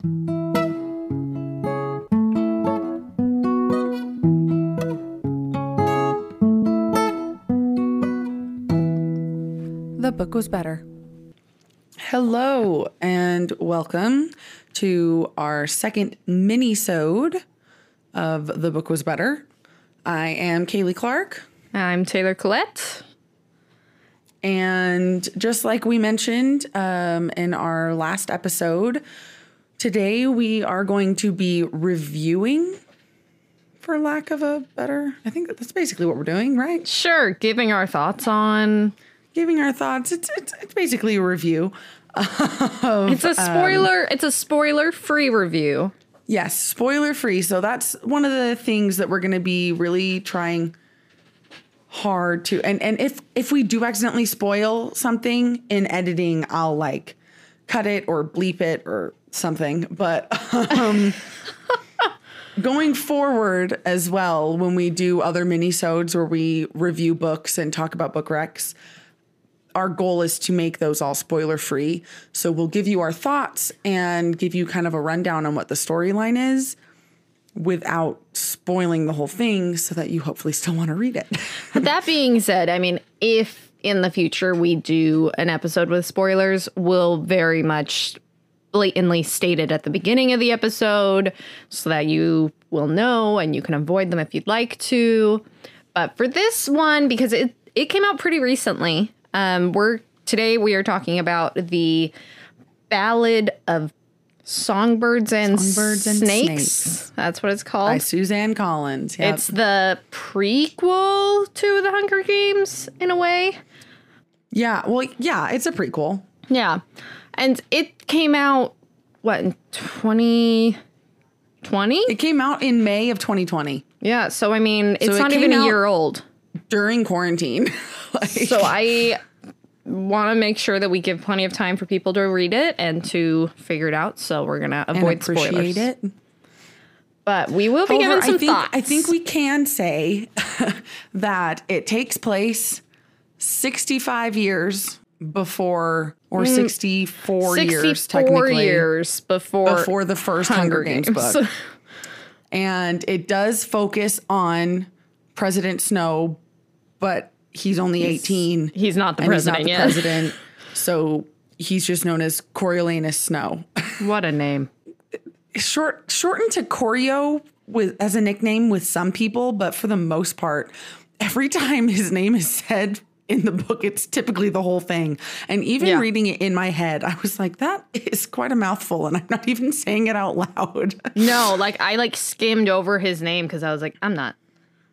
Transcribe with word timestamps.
The 0.00 0.06
book 10.16 10.34
was 10.34 10.46
better. 10.46 10.86
Hello 11.96 12.86
and 13.00 13.52
welcome 13.58 14.30
to 14.74 15.32
our 15.36 15.66
second 15.66 16.16
mini-sode 16.28 17.42
of 18.14 18.46
The 18.46 18.70
Book 18.70 18.88
Was 18.90 19.02
Better. 19.02 19.48
I 20.06 20.28
am 20.28 20.64
Kaley 20.64 20.94
Clark. 20.94 21.42
I'm 21.74 22.04
Taylor 22.04 22.36
Collette. 22.36 23.02
And 24.44 25.28
just 25.36 25.64
like 25.64 25.84
we 25.84 25.98
mentioned 25.98 26.66
um, 26.72 27.30
in 27.30 27.52
our 27.52 27.96
last 27.96 28.30
episode, 28.30 29.02
today 29.78 30.26
we 30.26 30.62
are 30.62 30.84
going 30.84 31.14
to 31.16 31.32
be 31.32 31.62
reviewing, 31.62 32.76
for 33.80 33.98
lack 33.98 34.30
of 34.30 34.42
a 34.42 34.64
better, 34.74 35.16
I 35.24 35.30
think 35.30 35.48
that's 35.48 35.72
basically 35.72 36.06
what 36.06 36.16
we're 36.16 36.24
doing, 36.24 36.56
right? 36.56 36.86
Sure, 36.86 37.30
giving 37.30 37.72
our 37.72 37.86
thoughts 37.86 38.28
on. 38.28 38.92
Giving 39.34 39.60
our 39.60 39.72
thoughts. 39.72 40.10
It's, 40.12 40.28
it's, 40.36 40.52
it's 40.60 40.74
basically 40.74 41.16
a 41.16 41.22
review. 41.22 41.72
It's 42.16 43.24
a 43.24 43.28
um, 43.28 43.34
spoiler. 43.34 44.08
it's 44.10 44.24
a 44.24 44.32
spoiler-free 44.32 45.30
review. 45.30 45.92
Yes, 46.26 46.58
spoiler 46.58 47.14
free. 47.14 47.42
So 47.42 47.60
that's 47.60 47.94
one 48.02 48.24
of 48.24 48.32
the 48.32 48.56
things 48.56 48.96
that 48.96 49.08
we're 49.08 49.20
going 49.20 49.32
to 49.32 49.40
be 49.40 49.72
really 49.72 50.20
trying 50.20 50.74
hard 51.90 52.44
to 52.44 52.60
and 52.62 52.82
and 52.82 53.00
if 53.00 53.18
if 53.34 53.50
we 53.50 53.62
do 53.62 53.82
accidentally 53.82 54.26
spoil 54.26 54.94
something 54.94 55.62
in 55.70 55.90
editing, 55.90 56.44
I'll 56.50 56.76
like 56.76 57.16
cut 57.66 57.86
it 57.86 58.04
or 58.08 58.24
bleep 58.24 58.60
it 58.60 58.82
or 58.84 59.14
something. 59.34 59.86
But 59.90 60.28
um 60.78 61.12
going 62.60 62.94
forward 62.94 63.80
as 63.84 64.10
well 64.10 64.56
when 64.56 64.74
we 64.74 64.90
do 64.90 65.20
other 65.20 65.44
mini-sodes 65.44 66.14
where 66.14 66.24
we 66.24 66.66
review 66.74 67.14
books 67.14 67.58
and 67.58 67.72
talk 67.72 67.94
about 67.94 68.12
book 68.12 68.28
recs, 68.28 68.74
our 69.74 69.88
goal 69.88 70.22
is 70.22 70.38
to 70.40 70.52
make 70.52 70.78
those 70.78 71.00
all 71.00 71.14
spoiler 71.14 71.56
free. 71.56 72.02
So 72.32 72.50
we'll 72.50 72.68
give 72.68 72.88
you 72.88 73.00
our 73.00 73.12
thoughts 73.12 73.70
and 73.84 74.36
give 74.36 74.54
you 74.54 74.66
kind 74.66 74.86
of 74.86 74.94
a 74.94 75.00
rundown 75.00 75.46
on 75.46 75.54
what 75.54 75.68
the 75.68 75.74
storyline 75.74 76.36
is 76.54 76.76
without 77.54 78.20
spoiling 78.32 79.06
the 79.06 79.12
whole 79.12 79.28
thing 79.28 79.76
so 79.76 79.94
that 79.94 80.10
you 80.10 80.20
hopefully 80.20 80.52
still 80.52 80.74
want 80.74 80.88
to 80.88 80.94
read 80.94 81.16
it. 81.16 81.26
that 81.74 82.06
being 82.06 82.40
said, 82.40 82.68
I 82.68 82.78
mean, 82.78 83.00
if 83.20 83.70
in 83.82 84.02
the 84.02 84.10
future 84.10 84.54
we 84.54 84.74
do 84.74 85.30
an 85.38 85.48
episode 85.48 85.88
with 85.88 86.06
spoilers, 86.06 86.68
we'll 86.76 87.18
very 87.18 87.62
much 87.62 88.16
blatantly 88.72 89.22
stated 89.22 89.72
at 89.72 89.82
the 89.82 89.90
beginning 89.90 90.32
of 90.32 90.40
the 90.40 90.52
episode 90.52 91.32
so 91.70 91.88
that 91.88 92.06
you 92.06 92.52
will 92.70 92.86
know 92.86 93.38
and 93.38 93.54
you 93.56 93.62
can 93.62 93.74
avoid 93.74 94.10
them 94.10 94.18
if 94.18 94.34
you'd 94.34 94.46
like 94.46 94.78
to. 94.78 95.44
But 95.94 96.16
for 96.16 96.28
this 96.28 96.68
one, 96.68 97.08
because 97.08 97.32
it 97.32 97.54
it 97.74 97.86
came 97.86 98.04
out 98.04 98.18
pretty 98.18 98.40
recently, 98.40 99.12
um, 99.34 99.72
we're 99.72 100.00
today 100.26 100.58
we 100.58 100.74
are 100.74 100.82
talking 100.82 101.18
about 101.18 101.54
the 101.54 102.12
Ballad 102.88 103.50
of 103.66 103.92
Songbirds 104.44 105.32
and, 105.32 105.60
Songbirds 105.60 106.06
and 106.06 106.18
Snakes. 106.18 106.72
Snakes. 106.72 107.12
That's 107.16 107.42
what 107.42 107.52
it's 107.52 107.62
called. 107.62 107.88
By 107.88 107.98
Suzanne 107.98 108.54
Collins. 108.54 109.18
Yep. 109.18 109.34
It's 109.34 109.46
the 109.48 109.98
prequel 110.10 111.52
to 111.52 111.82
the 111.82 111.90
Hunger 111.90 112.22
Games 112.22 112.88
in 113.00 113.10
a 113.10 113.16
way. 113.16 113.58
yeah, 114.50 114.82
well, 114.88 115.06
yeah, 115.18 115.50
it's 115.50 115.66
a 115.66 115.72
prequel. 115.72 116.22
Yeah. 116.48 116.80
And 117.38 117.60
it 117.70 118.06
came 118.06 118.34
out 118.34 118.74
what 119.22 119.40
in 119.40 119.54
2020? 119.72 121.96
It 122.08 122.18
came 122.18 122.40
out 122.40 122.62
in 122.62 122.84
May 122.84 123.10
of 123.10 123.18
2020 123.18 123.84
Yeah, 124.00 124.28
so 124.28 124.52
I 124.52 124.58
mean, 124.58 124.96
it's 125.00 125.16
it 125.16 125.18
not 125.18 125.32
even 125.32 125.52
a 125.52 125.64
year 125.64 125.84
old. 125.84 126.24
during 126.68 127.04
quarantine. 127.04 127.66
like, 128.14 128.28
So 128.28 128.60
I 128.62 129.18
want 129.84 130.34
to 130.34 130.38
make 130.38 130.58
sure 130.58 130.78
that 130.78 130.90
we 130.90 131.00
give 131.00 131.22
plenty 131.22 131.44
of 131.44 131.52
time 131.52 131.76
for 131.76 131.86
people 131.86 132.12
to 132.12 132.22
read 132.22 132.54
it 132.54 132.74
and 132.78 133.04
to 133.06 133.48
figure 133.56 133.88
it 133.88 133.94
out. 133.94 134.18
So 134.18 134.44
we're 134.44 134.58
going 134.60 134.70
to 134.70 134.84
avoid 134.88 135.20
appreciate 135.22 135.48
spoilers. 135.48 135.76
it. 135.76 135.98
But 137.24 137.50
we 137.50 137.68
will 137.68 137.86
be 137.86 138.02
However, 138.02 138.20
giving 138.22 138.22
some 138.22 138.34
I 138.34 138.38
think 138.38 138.52
thoughts. 138.52 138.68
I 138.72 138.80
think 138.80 139.08
we 139.08 139.20
can 139.20 139.66
say 139.66 140.28
that 141.14 141.62
it 141.68 141.86
takes 141.86 142.16
place 142.16 142.80
65 143.38 144.36
years 144.36 144.98
before 145.32 146.16
or 146.30 146.42
mm, 146.42 146.54
64 146.54 147.58
years 147.58 148.00
64 148.02 148.20
technically 148.22 148.64
years 148.64 149.20
before 149.20 149.76
before 149.76 150.04
the 150.04 150.16
first 150.16 150.48
Hunger, 150.50 150.82
Games, 150.82 151.08
book. 151.10 151.46
and 152.52 153.04
it 153.08 153.26
does 153.28 153.64
focus 153.64 154.20
on 154.30 154.86
President 155.34 155.80
Snow, 155.80 156.38
but 157.00 157.32
he's 157.50 157.78
only 157.78 158.04
18 158.04 158.72
He's 158.74 158.96
not 158.96 159.16
the 159.16 159.24
and 159.24 159.32
he's 159.32 159.46
not 159.46 159.56
president 159.56 159.64
the 159.64 159.70
yet. 159.70 159.82
president. 159.82 160.34
So 160.74 161.26
he's 161.58 161.84
just 161.84 162.04
known 162.04 162.20
as 162.20 162.40
Coriolanus 162.54 163.14
Snow. 163.14 163.64
What 164.02 164.24
a 164.24 164.30
name. 164.30 164.70
short 165.56 166.04
shortened 166.06 166.52
to 166.52 166.62
Coryo 166.62 167.42
with 167.66 167.96
as 167.98 168.14
a 168.14 168.20
nickname 168.20 168.70
with 168.70 168.84
some 168.86 169.10
people, 169.10 169.50
but 169.50 169.74
for 169.74 169.88
the 169.88 169.96
most 169.96 170.36
part, 170.36 170.70
every 171.18 171.48
time 171.48 171.88
his 171.88 172.12
name 172.12 172.36
is 172.36 172.48
said 172.48 173.00
in 173.28 173.44
the 173.44 173.52
book, 173.52 173.84
it's 173.84 174.06
typically 174.06 174.48
the 174.48 174.62
whole 174.62 174.80
thing. 174.80 175.18
And 175.48 175.62
even 175.64 175.88
Yeah. 175.88 175.98
reading 176.00 176.26
it 176.26 176.40
in 176.40 176.54
my 176.54 176.70
head, 176.70 177.04
I 177.04 177.14
was 177.22 177.38
like, 177.38 177.58
that 177.58 177.84
is 177.94 178.26
quite 178.26 178.52
a 178.52 178.56
mouthful, 178.56 179.06
and 179.06 179.16
I'm 179.16 179.26
not 179.30 179.46
even 179.48 179.72
saying 179.72 180.06
it 180.06 180.16
out 180.16 180.36
loud. 180.36 180.94
No, 181.16 181.54
like 181.58 181.80
I 181.80 181.96
like 181.96 182.16
skimmed 182.16 182.68
over 182.68 182.98
his 182.98 183.20
name 183.22 183.46
because 183.46 183.62
I 183.62 183.72
was 183.72 183.82
like, 183.82 183.96
I'm 184.02 184.14
not, 184.14 184.34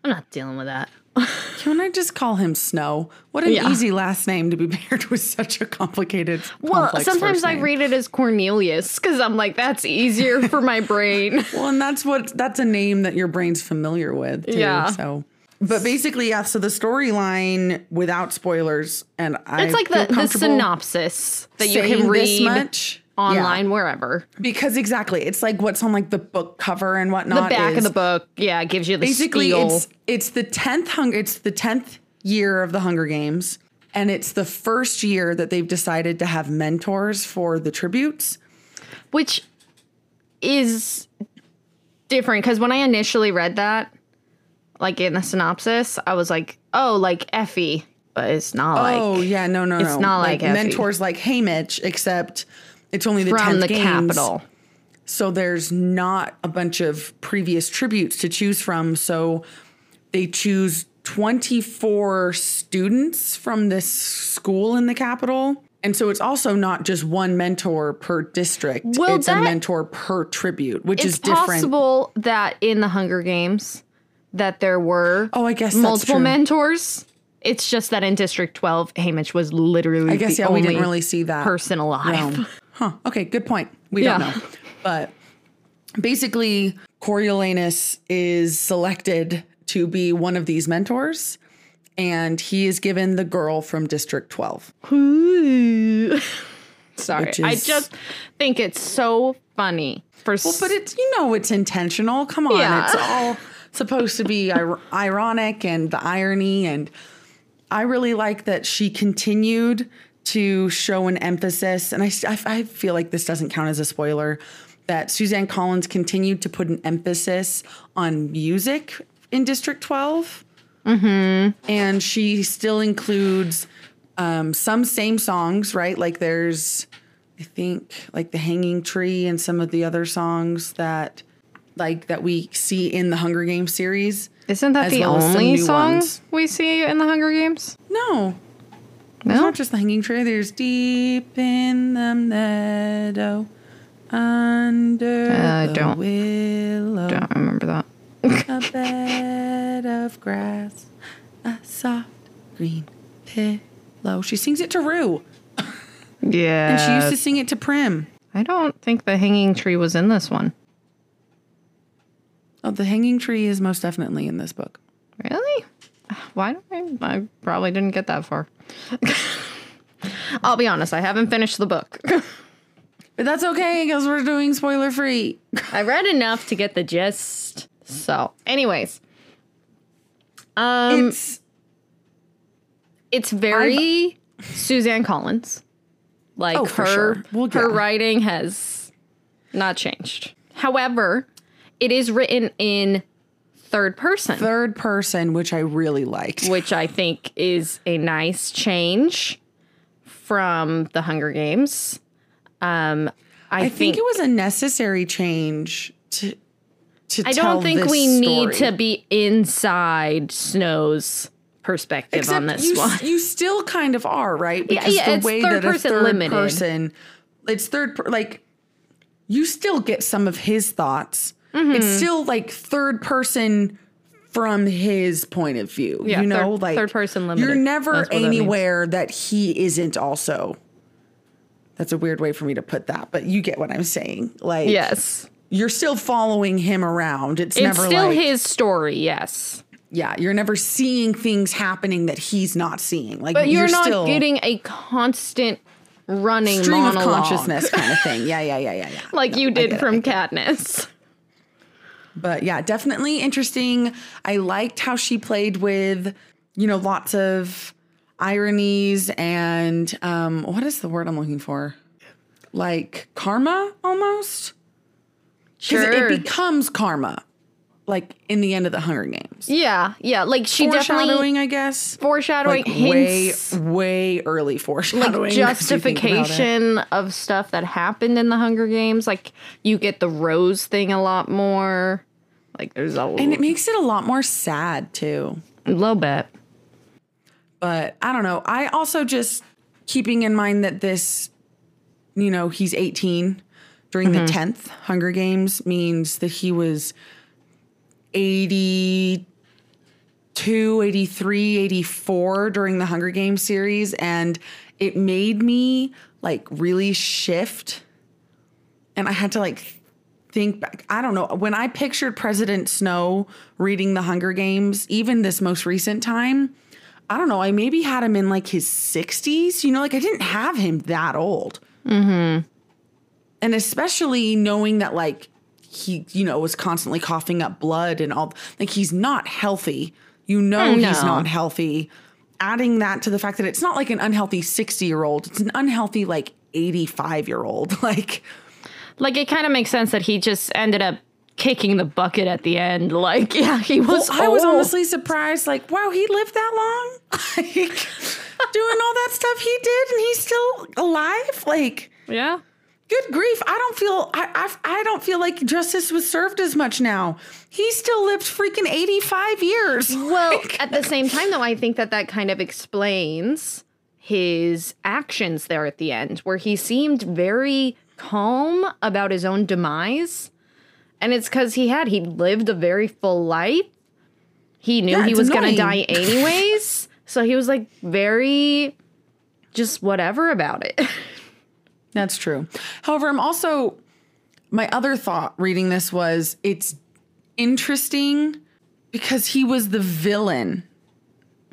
I'm 0.04 0.10
not 0.12 0.30
dealing 0.32 0.58
with 0.58 0.66
that. 0.68 0.90
Can 1.60 1.80
I 1.80 1.90
just 1.90 2.14
call 2.14 2.36
him 2.36 2.56
Snow? 2.56 3.10
What 3.32 3.46
an 3.46 3.54
Yeah. 3.54 3.70
easy 3.70 3.90
last 3.92 4.28
name 4.28 4.52
to 4.52 4.58
be 4.58 4.68
paired 4.78 5.06
with 5.06 5.22
such 5.22 5.62
a 5.62 5.66
complicated. 5.66 6.42
Well, 6.62 6.92
sometimes 7.02 7.46
I 7.46 7.54
read 7.54 7.80
it 7.80 7.94
as 7.94 8.10
Cornelius 8.10 9.00
because 9.00 9.22
I'm 9.22 9.38
like, 9.38 9.56
that's 9.56 9.86
easier 9.86 10.42
for 10.50 10.60
my 10.62 10.82
brain. 10.82 11.46
Well, 11.54 11.68
and 11.70 11.80
that's 11.82 12.04
what 12.04 12.38
that's 12.38 12.60
a 12.60 12.66
name 12.66 13.04
that 13.04 13.14
your 13.16 13.30
brain's 13.30 13.62
familiar 13.62 14.14
with. 14.14 14.46
Too, 14.46 14.60
Yeah. 14.60 14.88
So, 14.92 15.24
but 15.68 15.84
basically, 15.84 16.30
yeah. 16.30 16.44
So 16.44 16.60
the 16.60 16.68
storyline, 16.68 17.86
without 17.90 18.34
spoilers, 18.34 19.06
and 19.18 19.38
I 19.46 19.64
It's 19.66 19.74
like 19.74 19.88
feel 19.90 20.06
the, 20.08 20.14
the 20.14 20.28
synopsis 20.28 21.48
that 21.58 21.68
you 21.70 21.82
can 21.82 22.00
this 22.00 22.08
read 22.08 22.44
much 22.44 23.02
online 23.18 23.66
Yeah. 23.66 23.72
wherever. 23.72 24.26
because 24.42 24.76
exactly, 24.78 25.24
it's 25.24 25.42
like 25.42 25.62
what's 25.62 25.82
on 25.84 25.92
like 25.94 26.10
the 26.10 26.18
book 26.20 26.58
cover 26.58 26.98
and 26.98 27.12
whatnot. 27.12 27.50
The 27.50 27.56
back 27.56 27.78
of 27.78 27.84
the 27.84 27.90
book, 27.90 28.28
yeah, 28.38 28.62
it 28.62 28.70
gives 28.70 28.88
you 28.90 28.98
the 28.98 29.06
Basically, 29.06 29.52
spiel. 29.52 29.68
it's 29.68 29.88
it's 30.08 30.30
the 30.32 30.44
tenth 30.44 30.90
hunger. 30.90 31.18
It's 31.18 31.38
the 31.40 31.52
tenth 31.52 32.00
year 32.24 32.62
of 32.64 32.72
the 32.72 32.80
Hunger 32.82 33.06
Games, 33.06 33.60
and 33.94 34.10
it's 34.12 34.32
the 34.34 34.46
first 34.46 35.04
year 35.04 35.34
that 35.36 35.50
they've 35.50 35.68
decided 35.68 36.20
to 36.20 36.26
have 36.26 36.50
mentors 36.50 37.24
for 37.26 37.60
the 37.60 37.72
tributes. 37.72 38.38
which 39.12 39.44
is 40.42 41.08
different 42.10 42.44
because 42.44 42.60
when 42.60 42.72
I 42.72 42.78
initially 42.78 43.32
read 43.32 43.56
that, 43.56 43.95
like 44.80 45.00
in 45.00 45.14
the 45.14 45.22
synopsis, 45.22 46.00
I 46.06 46.14
was 46.14 46.30
like, 46.30 46.58
oh, 46.74 46.96
like 46.96 47.30
Effie, 47.34 47.86
but 48.14 48.32
it's 48.32 48.54
not 48.54 48.80
oh, 48.80 48.82
like 48.82 49.02
oh 49.02 49.22
yeah, 49.22 49.48
no, 49.48 49.66
no, 49.66 49.78
it's 49.78 49.90
no. 49.96 50.00
not 50.00 50.20
like 50.20 50.44
Effie. 50.44 50.54
mentors 50.54 51.02
like 51.02 51.18
Haymitch, 51.18 51.84
except 51.84 52.46
it's 52.92 53.08
only 53.08 53.24
the 53.24 53.32
from 53.32 53.60
the 53.60 53.68
games. 53.68 53.84
capital. 53.84 54.42
So 55.06 55.32
there's 55.32 55.72
not 55.72 56.36
a 56.44 56.48
bunch 56.48 56.82
of 56.82 57.20
previous 57.22 57.70
tributes 57.70 58.18
to 58.18 58.30
choose 58.30 58.60
from. 58.60 58.96
So 58.96 59.44
they 60.12 60.28
choose 60.28 60.86
24 61.04 62.34
students 62.34 63.36
from 63.36 63.70
this 63.70 63.90
school 63.90 64.76
in 64.76 64.88
the 64.88 64.96
capital. 64.96 65.64
And 65.84 65.96
so 65.96 66.10
it's 66.10 66.20
also 66.20 66.56
not 66.56 66.84
just 66.84 67.04
one 67.04 67.38
mentor 67.38 67.94
per 67.94 68.24
district. 68.24 68.88
Well, 68.98 69.16
it's 69.16 69.28
a 69.28 69.40
mentor 69.40 69.84
per 69.84 70.26
tribute, 70.26 70.84
which 70.84 71.06
is 71.06 71.20
different. 71.20 71.48
possible 71.48 72.12
that 72.16 72.56
in 72.60 72.80
the 72.82 72.88
Hunger 72.88 73.22
Games 73.22 73.84
that 74.36 74.60
there 74.60 74.80
were 74.80 75.30
Oh, 75.34 75.46
I 75.46 75.54
guess 75.54 75.74
multiple 75.76 76.20
mentors. 76.20 77.06
It's 77.42 77.70
just 77.70 77.92
that 77.92 78.04
in 78.04 78.16
District 78.16 78.56
12, 78.56 78.94
Haymitch 78.96 79.34
was 79.34 79.54
literally 79.54 80.12
I 80.14 80.16
guess 80.16 80.38
yeah, 80.40 80.50
we 80.52 80.62
didn't 80.62 80.82
really 80.82 81.02
see 81.02 81.24
that 81.24 81.44
person 81.44 81.80
alive. 81.80 82.08
realm. 82.08 82.48
Huh. 82.74 82.92
Okay, 83.06 83.24
good 83.24 83.46
point. 83.46 83.70
We 83.92 84.04
Yeah. 84.04 84.18
don't 84.18 84.36
know. 84.36 84.42
But 84.84 85.12
basically, 86.00 86.78
Coriolanus 87.02 88.00
is 88.10 88.60
selected 88.60 89.44
to 89.68 89.88
be 89.88 90.12
one 90.12 90.36
of 90.36 90.46
these 90.48 90.68
mentors, 90.68 91.38
and 91.98 92.42
he 92.42 92.66
is 92.66 92.80
given 92.80 93.16
the 93.16 93.24
girl 93.24 93.62
from 93.62 93.88
District 93.88 94.30
12. 94.32 94.74
Sorry, 96.98 97.26
Which 97.26 97.40
I 97.42 97.56
just 97.56 97.94
think 98.40 98.60
it's 98.60 98.80
so 98.82 99.36
funny. 99.56 100.04
For 100.12 100.36
Well, 100.44 100.54
but 100.60 100.72
it's 100.72 100.98
you 100.98 101.12
know 101.18 101.34
it's 101.34 101.52
intentional. 101.52 102.26
Come 102.26 102.48
on, 102.48 102.58
Yeah. 102.58 102.86
it's 102.86 102.96
all 102.96 103.38
supposed 103.76 104.18
to 104.18 104.24
be 104.24 104.50
ir- 104.50 104.80
ironic 104.94 105.66
and 105.66 105.92
the 105.92 106.04
irony 106.04 106.66
and 106.66 106.90
I 107.72 107.82
really 107.82 108.14
like 108.14 108.46
that 108.46 108.66
she 108.66 108.90
continued 108.90 109.90
to 110.26 110.70
show 110.70 111.08
an 111.08 111.18
emphasis, 111.18 111.92
and 111.94 112.04
I, 112.04 112.12
I, 112.28 112.40
I 112.46 112.64
feel 112.64 112.94
like 112.94 113.12
this 113.12 113.26
doesn't 113.26 113.50
count 113.50 113.70
as 113.70 113.80
a 113.80 113.86
spoiler, 113.86 114.40
that 114.88 115.10
Suzanne 115.10 115.48
Collins 115.48 115.88
continued 115.88 116.42
to 116.44 116.50
put 116.50 116.68
an 116.68 116.80
emphasis 116.84 117.64
on 117.96 118.32
music 118.32 119.02
in 119.32 119.44
District 119.44 119.82
12. 119.82 120.46
Mm-hmm. 120.86 121.70
And 121.70 122.04
she 122.04 122.44
still 122.44 122.80
includes 122.80 123.68
um, 124.18 124.54
some 124.54 124.86
same 124.86 125.18
songs, 125.18 125.74
right? 125.74 125.98
Like 125.98 126.20
there's, 126.20 126.86
I 127.40 127.44
think, 127.44 127.92
like 128.14 128.32
The 128.32 128.38
Hanging 128.38 128.84
Tree 128.84 129.26
and 129.26 129.42
some 129.42 129.60
of 129.60 129.72
the 129.72 129.84
other 129.84 130.06
songs 130.06 130.74
that 130.74 131.24
like 131.76 132.08
that 132.08 132.24
we 132.24 132.50
see 132.52 132.88
in 132.88 133.10
the 133.10 133.18
Hunger 133.18 133.44
Games 133.46 133.74
series. 133.74 134.30
Isn't 134.48 134.74
that 134.74 134.92
the 134.92 135.02
well 135.02 135.22
only 135.22 135.58
song 135.58 135.94
ones. 135.96 136.22
we 136.32 136.48
see 136.48 136.84
in 136.84 136.98
the 136.98 137.06
Hunger 137.06 137.32
Games? 137.32 137.78
No. 137.90 138.12
No. 138.14 138.36
It's 139.20 139.26
No. 139.26 139.42
not 139.42 139.56
just 139.56 139.72
the 139.72 139.78
hanging 139.78 140.02
tree. 140.04 140.24
There's 140.24 140.52
deep 140.52 141.36
in 141.38 141.96
the 141.96 142.14
meadow, 142.14 143.48
under 144.12 145.32
Uh, 145.32 145.66
the 145.68 145.74
don't- 145.74 145.98
willow, 145.98 147.10
Don't 147.10 147.32
remember 147.36 147.66
that. 147.66 147.86
a 148.24 148.72
bed 148.72 149.86
of 149.86 150.20
grass, 150.22 150.86
a 151.44 151.56
soft 151.64 152.08
green 152.58 152.86
pillow. 153.26 154.22
She 154.22 154.36
sings 154.36 154.60
it 154.62 154.70
to 154.72 154.80
Rue, 154.82 155.22
Yeah. 156.22 156.70
and 156.72 156.80
she 156.80 156.94
used 156.94 157.10
to 157.10 157.18
sing 157.18 157.38
it 157.38 157.48
to 157.50 157.56
Prim. 157.56 158.06
I 158.34 158.44
don't 158.44 158.80
think 158.82 159.06
the 159.06 159.18
hanging 159.18 159.54
tree 159.56 159.76
was 159.76 159.96
in 159.96 160.10
this 160.10 160.30
one. 160.30 160.54
Oh, 162.66 162.72
the 162.72 162.84
hanging 162.84 163.20
tree 163.20 163.46
is 163.46 163.62
most 163.62 163.82
definitely 163.82 164.28
in 164.28 164.38
this 164.38 164.52
book. 164.52 164.80
Really? 165.24 165.66
Why 166.34 166.54
don't 166.54 167.00
I? 167.02 167.16
I 167.16 167.24
probably 167.44 167.70
didn't 167.72 167.92
get 167.92 168.08
that 168.08 168.26
far. 168.26 168.48
I'll 170.44 170.58
be 170.58 170.68
honest, 170.68 170.94
I 170.94 171.00
haven't 171.00 171.28
finished 171.30 171.58
the 171.58 171.66
book. 171.68 172.00
But 173.18 173.24
that's 173.24 173.46
okay 173.46 173.86
because 173.86 174.06
we're 174.06 174.26
doing 174.26 174.54
spoiler 174.54 174.92
free. 174.92 175.40
I 175.72 175.84
read 175.84 176.06
enough 176.06 176.50
to 176.50 176.56
get 176.56 176.76
the 176.76 176.84
gist. 176.84 177.70
So, 177.86 178.34
anyways, 178.46 179.00
um, 180.58 181.08
It's 181.08 181.40
it's 183.12 183.32
very 183.32 184.20
Suzanne 184.42 185.06
Collins. 185.06 185.64
Like 186.36 186.58
Oh, 186.58 186.66
her, 186.66 186.86
sure. 186.86 187.24
Well, 187.32 187.50
her 187.54 187.70
yeah. 187.70 187.74
writing 187.78 188.20
has 188.20 188.92
not 189.54 189.78
changed. 189.78 190.34
However, 190.54 191.26
it 191.80 191.92
is 191.92 192.12
written 192.12 192.50
in 192.58 193.04
third 193.56 193.98
person, 193.98 194.38
third 194.38 194.76
person, 194.76 195.34
which 195.34 195.54
I 195.54 195.60
really 195.60 196.06
liked. 196.06 196.48
which 196.48 196.72
I 196.74 196.88
think 196.88 197.32
is 197.36 197.80
a 197.86 197.98
nice 197.98 198.52
change 198.52 199.42
from 200.04 200.86
the 200.94 201.02
Hunger 201.02 201.32
Games. 201.32 202.00
Um, 202.62 203.10
I, 203.52 203.66
I 203.66 203.70
think, 203.70 203.98
it 203.98 204.04
was 204.04 204.20
a 204.20 204.28
necessary 204.28 205.06
change 205.06 205.94
to 206.12 206.36
to 207.10 207.24
I 207.26 207.34
don't 207.34 207.62
think 207.62 207.86
we 207.86 208.08
need 208.08 208.54
to 208.54 208.72
be 208.72 209.06
inside 209.10 210.32
Snow's 210.32 211.30
perspective 211.62 212.20
Except 212.20 212.36
on 212.36 212.46
this 212.48 212.66
you, 212.66 212.78
one. 212.78 212.98
You 213.02 213.20
still 213.20 213.64
kind 213.64 213.96
of 213.96 214.06
are, 214.06 214.36
right? 214.36 214.68
Because 214.68 214.96
yeah, 214.96 215.06
the 215.06 215.16
it's 215.18 215.26
way 215.26 215.42
third 215.42 215.64
that 215.64 215.66
a 215.66 215.72
person 215.72 215.92
third 215.92 216.04
limited. 216.04 216.32
person 216.32 216.94
it's 217.48 217.68
third 217.68 217.96
per, 217.96 218.10
like 218.10 218.44
you 219.28 219.46
still 219.46 219.80
get 219.80 220.04
some 220.04 220.28
of 220.28 220.38
his 220.38 220.72
thoughts. 220.72 221.34
Mm-hmm. 221.56 221.72
It's 221.72 221.88
still 221.88 222.26
like 222.26 222.52
third 222.52 223.02
person 223.02 223.80
from 224.36 224.66
his 224.66 225.24
point 225.24 225.58
of 225.58 225.72
view. 225.72 226.04
Yeah, 226.06 226.20
you 226.20 226.28
know, 226.28 226.58
third- 226.58 226.62
like 226.62 226.76
third 226.76 226.92
person 226.92 227.38
You're 227.38 227.56
never 227.56 227.94
what 227.94 228.12
that 228.12 228.16
anywhere 228.16 228.86
that 228.86 229.10
he 229.10 229.58
isn't 229.66 229.96
also. 229.96 230.58
That's 231.78 231.94
a 231.94 231.98
weird 231.98 232.20
way 232.20 232.34
for 232.34 232.44
me 232.44 232.54
to 232.54 232.62
put 232.62 232.88
that, 232.88 233.10
but 233.12 233.24
you 233.24 233.42
get 233.42 233.58
what 233.58 233.72
I'm 233.72 233.84
saying. 233.84 234.32
Like 234.42 234.70
yes. 234.70 235.30
you're 235.50 235.70
still 235.70 235.96
following 235.96 236.58
him 236.58 236.84
around. 236.84 237.40
It's, 237.40 237.56
It's 237.56 237.64
never 237.64 237.86
still 237.86 238.08
like 238.08 238.18
his 238.18 238.42
story, 238.42 238.98
yes. 238.98 239.64
yeah, 239.92 240.16
you're 240.18 240.34
never 240.34 240.58
seeing 240.58 241.14
things 241.14 241.54
happening 241.54 242.08
that 242.08 242.18
he's 242.18 242.56
not 242.56 242.82
seeing. 242.82 243.22
Like 243.22 243.36
But 243.36 243.48
you're, 243.50 243.70
not 243.70 243.86
still 243.86 244.06
getting 244.06 244.40
a 244.44 244.58
constant 244.60 245.60
running 246.08 246.62
stream 246.62 246.82
monologue 246.82 247.08
of 247.08 247.14
consciousness 247.14 247.70
kind 247.70 247.92
of 247.92 248.00
thing. 248.02 248.28
Yeah, 248.28 248.42
yeah, 248.42 248.58
yeah, 248.58 248.74
yeah, 248.74 248.90
yeah. 248.90 249.02
like 249.14 249.38
you 249.38 249.52
did 249.52 249.70
get 249.70 249.78
it, 249.78 249.80
from 249.80 250.02
Katniss. 250.02 250.88
But 252.16 252.44
yeah, 252.44 252.62
definitely 252.62 253.20
interesting. 253.20 253.94
I 254.24 254.38
liked 254.38 254.80
how 254.80 254.96
she 254.96 255.18
played 255.18 255.58
with, 255.58 256.16
you 256.56 256.68
know, 256.68 256.78
lots 256.78 257.14
of 257.14 257.74
ironies 258.18 259.10
and 259.18 259.94
um 260.02 260.44
what 260.44 260.64
is 260.64 260.80
the 260.80 260.88
word 260.88 261.08
I'm 261.08 261.20
looking 261.20 261.40
for? 261.40 261.76
Like 262.54 263.08
karma 263.16 263.74
almost. 263.84 264.54
Because 265.58 265.84
Sure. 265.86 266.08
it 266.12 266.24
becomes 266.24 266.70
karma, 266.70 267.24
like 267.88 268.16
in 268.30 268.42
the 268.42 268.54
end 268.56 268.66
of 268.66 268.72
the 268.72 268.80
Hunger 268.80 269.06
Games. 269.06 269.48
yeah, 269.48 269.94
yeah. 270.00 270.24
Like 270.24 270.48
she 270.48 270.66
definitely 270.66 271.06
Foreshadowing, 271.06 271.38
I 271.38 271.46
guess. 271.46 271.96
foreshadowing 271.98 272.64
Like 272.66 272.68
way, 272.68 273.26
hints 273.28 273.54
way 273.56 274.22
early 274.26 274.58
foreshadowing. 274.58 275.38
like 275.38 275.58
'cause 275.60 275.70
you 275.72 275.80
think 275.80 276.00
about 276.00 276.12
it. 276.12 276.18
justification 276.18 276.78
of 276.92 277.14
stuff 277.14 277.52
that 277.52 277.64
happened 277.64 278.18
in 278.18 278.30
the 278.30 278.38
Hunger 278.38 278.66
Games. 278.68 279.06
Like 279.06 279.34
you 279.64 279.78
get 279.78 280.00
the 280.00 280.10
Rose 280.10 280.66
thing 280.66 280.92
a 280.92 281.02
lot 281.02 281.30
more. 281.30 282.04
Like 282.58 282.74
there's 282.74 282.96
a, 282.96 283.02
And 283.04 283.34
it 283.34 283.40
makes 283.40 283.68
it 283.68 283.76
a 283.76 283.82
lot 283.82 284.04
more 284.06 284.24
sad 284.24 284.92
too. 284.94 285.40
a 285.66 285.72
little 285.72 285.96
bit. 285.96 286.26
But 287.60 287.96
I 288.02 288.14
don't 288.14 288.24
know. 288.24 288.42
I 288.46 288.68
also 288.68 289.04
just 289.04 289.44
keeping 289.88 290.24
in 290.24 290.36
mind 290.36 290.64
that 290.64 290.82
this, 290.82 291.30
you 292.16 292.30
know, 292.32 292.50
he's 292.50 292.74
18 292.74 293.42
during 293.92 294.12
the 294.12 294.20
mm-hmm. 294.20 294.52
10th 294.52 294.68
Hunger 294.68 295.12
Games 295.12 295.66
means 295.66 296.18
that 296.20 296.28
he 296.32 296.52
was 296.52 296.94
82, 298.16 300.82
83, 300.82 301.58
84 301.58 302.50
during 302.50 302.80
the 302.80 302.86
Hunger 302.86 303.12
Games 303.12 303.42
series. 303.42 303.94
And 303.96 304.40
it 304.80 304.96
made 304.96 305.44
me 305.44 305.94
like 306.22 306.48
really 306.50 306.94
shift. 306.94 307.84
And 308.96 309.08
I 309.08 309.12
had 309.12 309.34
to 309.34 309.40
like 309.40 309.82
think 310.32 310.60
back. 310.60 310.86
I 310.90 311.02
don't 311.02 311.14
know. 311.14 311.28
When 311.28 311.54
I 311.54 311.68
pictured 311.68 312.18
President 312.18 312.70
Snow 312.70 313.28
reading 313.58 313.94
the 313.94 314.02
Hunger 314.02 314.34
Games, 314.34 314.90
even 314.90 315.22
this 315.22 315.42
most 315.42 315.66
recent 315.66 316.02
time, 316.02 316.56
I 317.10 317.18
don't 317.18 317.30
know. 317.30 317.42
I 317.42 317.52
maybe 317.52 317.82
had 317.82 318.04
him 318.04 318.16
in 318.16 318.30
like 318.30 318.48
his 318.48 318.66
60s. 318.66 319.64
You 319.64 319.72
know, 319.72 319.82
like 319.82 319.94
I 319.94 320.00
didn't 320.00 320.22
have 320.22 320.58
him 320.58 320.80
that 320.80 321.16
old. 321.16 321.60
Mm-hmm. 321.86 322.48
And 323.42 323.54
especially 323.54 324.36
knowing 324.36 324.80
that 324.80 324.96
like 324.96 325.30
he, 325.76 326.06
you 326.12 326.24
know, 326.26 326.40
was 326.40 326.56
constantly 326.56 327.00
coughing 327.00 327.42
up 327.42 327.60
blood 327.60 328.02
and 328.02 328.12
all, 328.14 328.34
like 328.60 328.70
he's 328.70 328.92
not 328.94 329.28
healthy. 329.28 329.94
You 330.26 330.42
know, 330.42 330.72
Oh, 330.72 330.76
he's 330.76 331.04
not 331.04 331.28
healthy. 331.28 331.90
Adding 332.40 332.80
that 332.80 333.02
to 333.04 333.10
the 333.10 333.20
fact 333.20 333.38
that 333.38 333.46
it's 333.46 333.62
not 333.62 333.76
like 333.76 333.90
an 333.90 334.00
unhealthy 334.00 334.42
60 334.42 334.86
year 334.86 335.04
old, 335.04 335.28
it's 335.28 335.40
an 335.40 335.52
unhealthy 335.54 336.06
like 336.06 336.34
85 336.54 337.28
year 337.28 337.44
old. 337.44 337.78
Like, 337.84 338.24
Like 338.98 339.18
it 339.18 339.28
kind 339.28 339.46
of 339.46 339.52
makes 339.52 339.70
sense 339.70 339.92
that 339.92 340.02
he 340.02 340.20
just 340.20 340.52
ended 340.56 340.82
up 340.82 340.98
kicking 341.38 341.76
the 341.78 341.86
bucket 341.86 342.28
at 342.28 342.44
the 342.44 342.58
end. 342.58 342.92
Like 342.92 343.36
yeah, 343.36 343.60
he 343.60 343.82
was. 343.82 344.10
I 344.10 344.28
was 344.28 344.44
honestly 344.44 344.84
surprised. 344.86 345.48
Like, 345.48 345.70
wow, 345.70 345.90
he 345.92 346.08
lived 346.08 346.34
that 346.34 346.52
long, 346.56 347.22
like 347.38 347.54
doing 348.54 348.78
all 348.84 348.94
that 348.94 349.10
stuff 349.12 349.38
he 349.40 349.58
did, 349.62 349.90
and 349.92 350.00
he's 350.00 350.20
still 350.20 350.68
alive. 350.78 351.44
Like, 351.46 351.92
yeah. 352.08 352.40
Good 352.90 353.04
grief! 353.12 353.42
I 353.46 353.58
don't 353.58 353.78
feel 353.78 354.10
I 354.14 354.30
I, 354.64 354.80
I 354.80 354.84
don't 354.84 355.04
feel 355.04 355.20
like 355.20 355.38
justice 355.46 355.92
was 355.92 356.10
served 356.10 356.40
as 356.40 356.56
much 356.56 356.80
now. 356.82 357.18
He 357.50 357.72
still 357.72 358.06
lived 358.06 358.24
freaking 358.24 358.68
eighty 358.70 359.00
five 359.00 359.42
years. 359.44 359.96
Well, 359.96 360.42
at 360.60 360.72
the 360.72 360.84
same 360.84 361.10
time, 361.10 361.32
though, 361.32 361.42
I 361.42 361.56
think 361.56 361.76
that 361.78 361.92
that 361.92 362.08
kind 362.08 362.30
of 362.32 362.40
explains 362.40 363.64
his 363.98 364.76
actions 364.84 365.48
there 365.48 365.66
at 365.66 365.78
the 365.80 365.92
end, 365.92 366.20
where 366.20 366.38
he 366.38 366.56
seemed 366.56 367.02
very 367.04 367.76
calm 367.98 368.66
about 368.82 369.10
his 369.12 369.26
own 369.26 369.46
demise. 369.46 370.30
And 371.02 371.12
it's 371.12 371.28
because 371.28 371.56
he 371.56 371.68
had, 371.70 371.88
he 371.88 372.00
lived 372.02 372.48
a 372.50 372.54
very 372.54 372.88
full 372.88 373.26
life. 373.26 373.66
He 374.60 374.82
knew 374.82 374.98
Yeah, 374.98 375.06
he 375.06 375.14
was 375.16 375.30
going 375.30 375.50
to 375.52 375.56
die 375.56 375.80
anyways. 375.90 376.88
so 377.06 377.24
he 377.24 377.36
was 377.36 377.48
like 377.48 377.70
very 377.82 378.76
just 379.54 379.82
whatever 379.84 380.30
about 380.32 380.66
it. 380.66 380.80
That's 381.96 382.18
true. 382.18 382.48
However, 382.84 383.10
I'm 383.10 383.20
also 383.20 383.78
my 384.52 384.70
other 384.70 384.96
thought 384.96 385.34
reading 385.38 385.70
this 385.70 385.92
was 385.92 386.38
it's 386.44 386.76
interesting 387.38 388.36
because 388.92 389.26
he 389.26 389.44
was 389.44 389.70
the 389.70 389.80
villain 389.80 390.64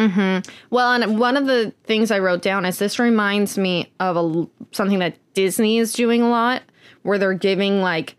Mm-hmm. 0.03 0.51
Well, 0.71 0.93
and 0.93 1.19
one 1.19 1.37
of 1.37 1.47
the 1.47 1.73
things 1.85 2.11
I 2.11 2.19
wrote 2.19 2.43
down 2.43 2.65
is 2.65 2.79
this 2.79 2.99
reminds 2.99 3.57
me 3.57 3.93
of 4.01 4.17
a, 4.17 4.49
something 4.73 4.99
that 4.99 5.17
Disney 5.35 5.79
is 5.79 5.93
doing 5.93 6.23
a 6.23 6.29
lot, 6.29 6.63
where 7.03 7.19
they're 7.19 7.35
giving 7.35 7.81
like 7.81 8.17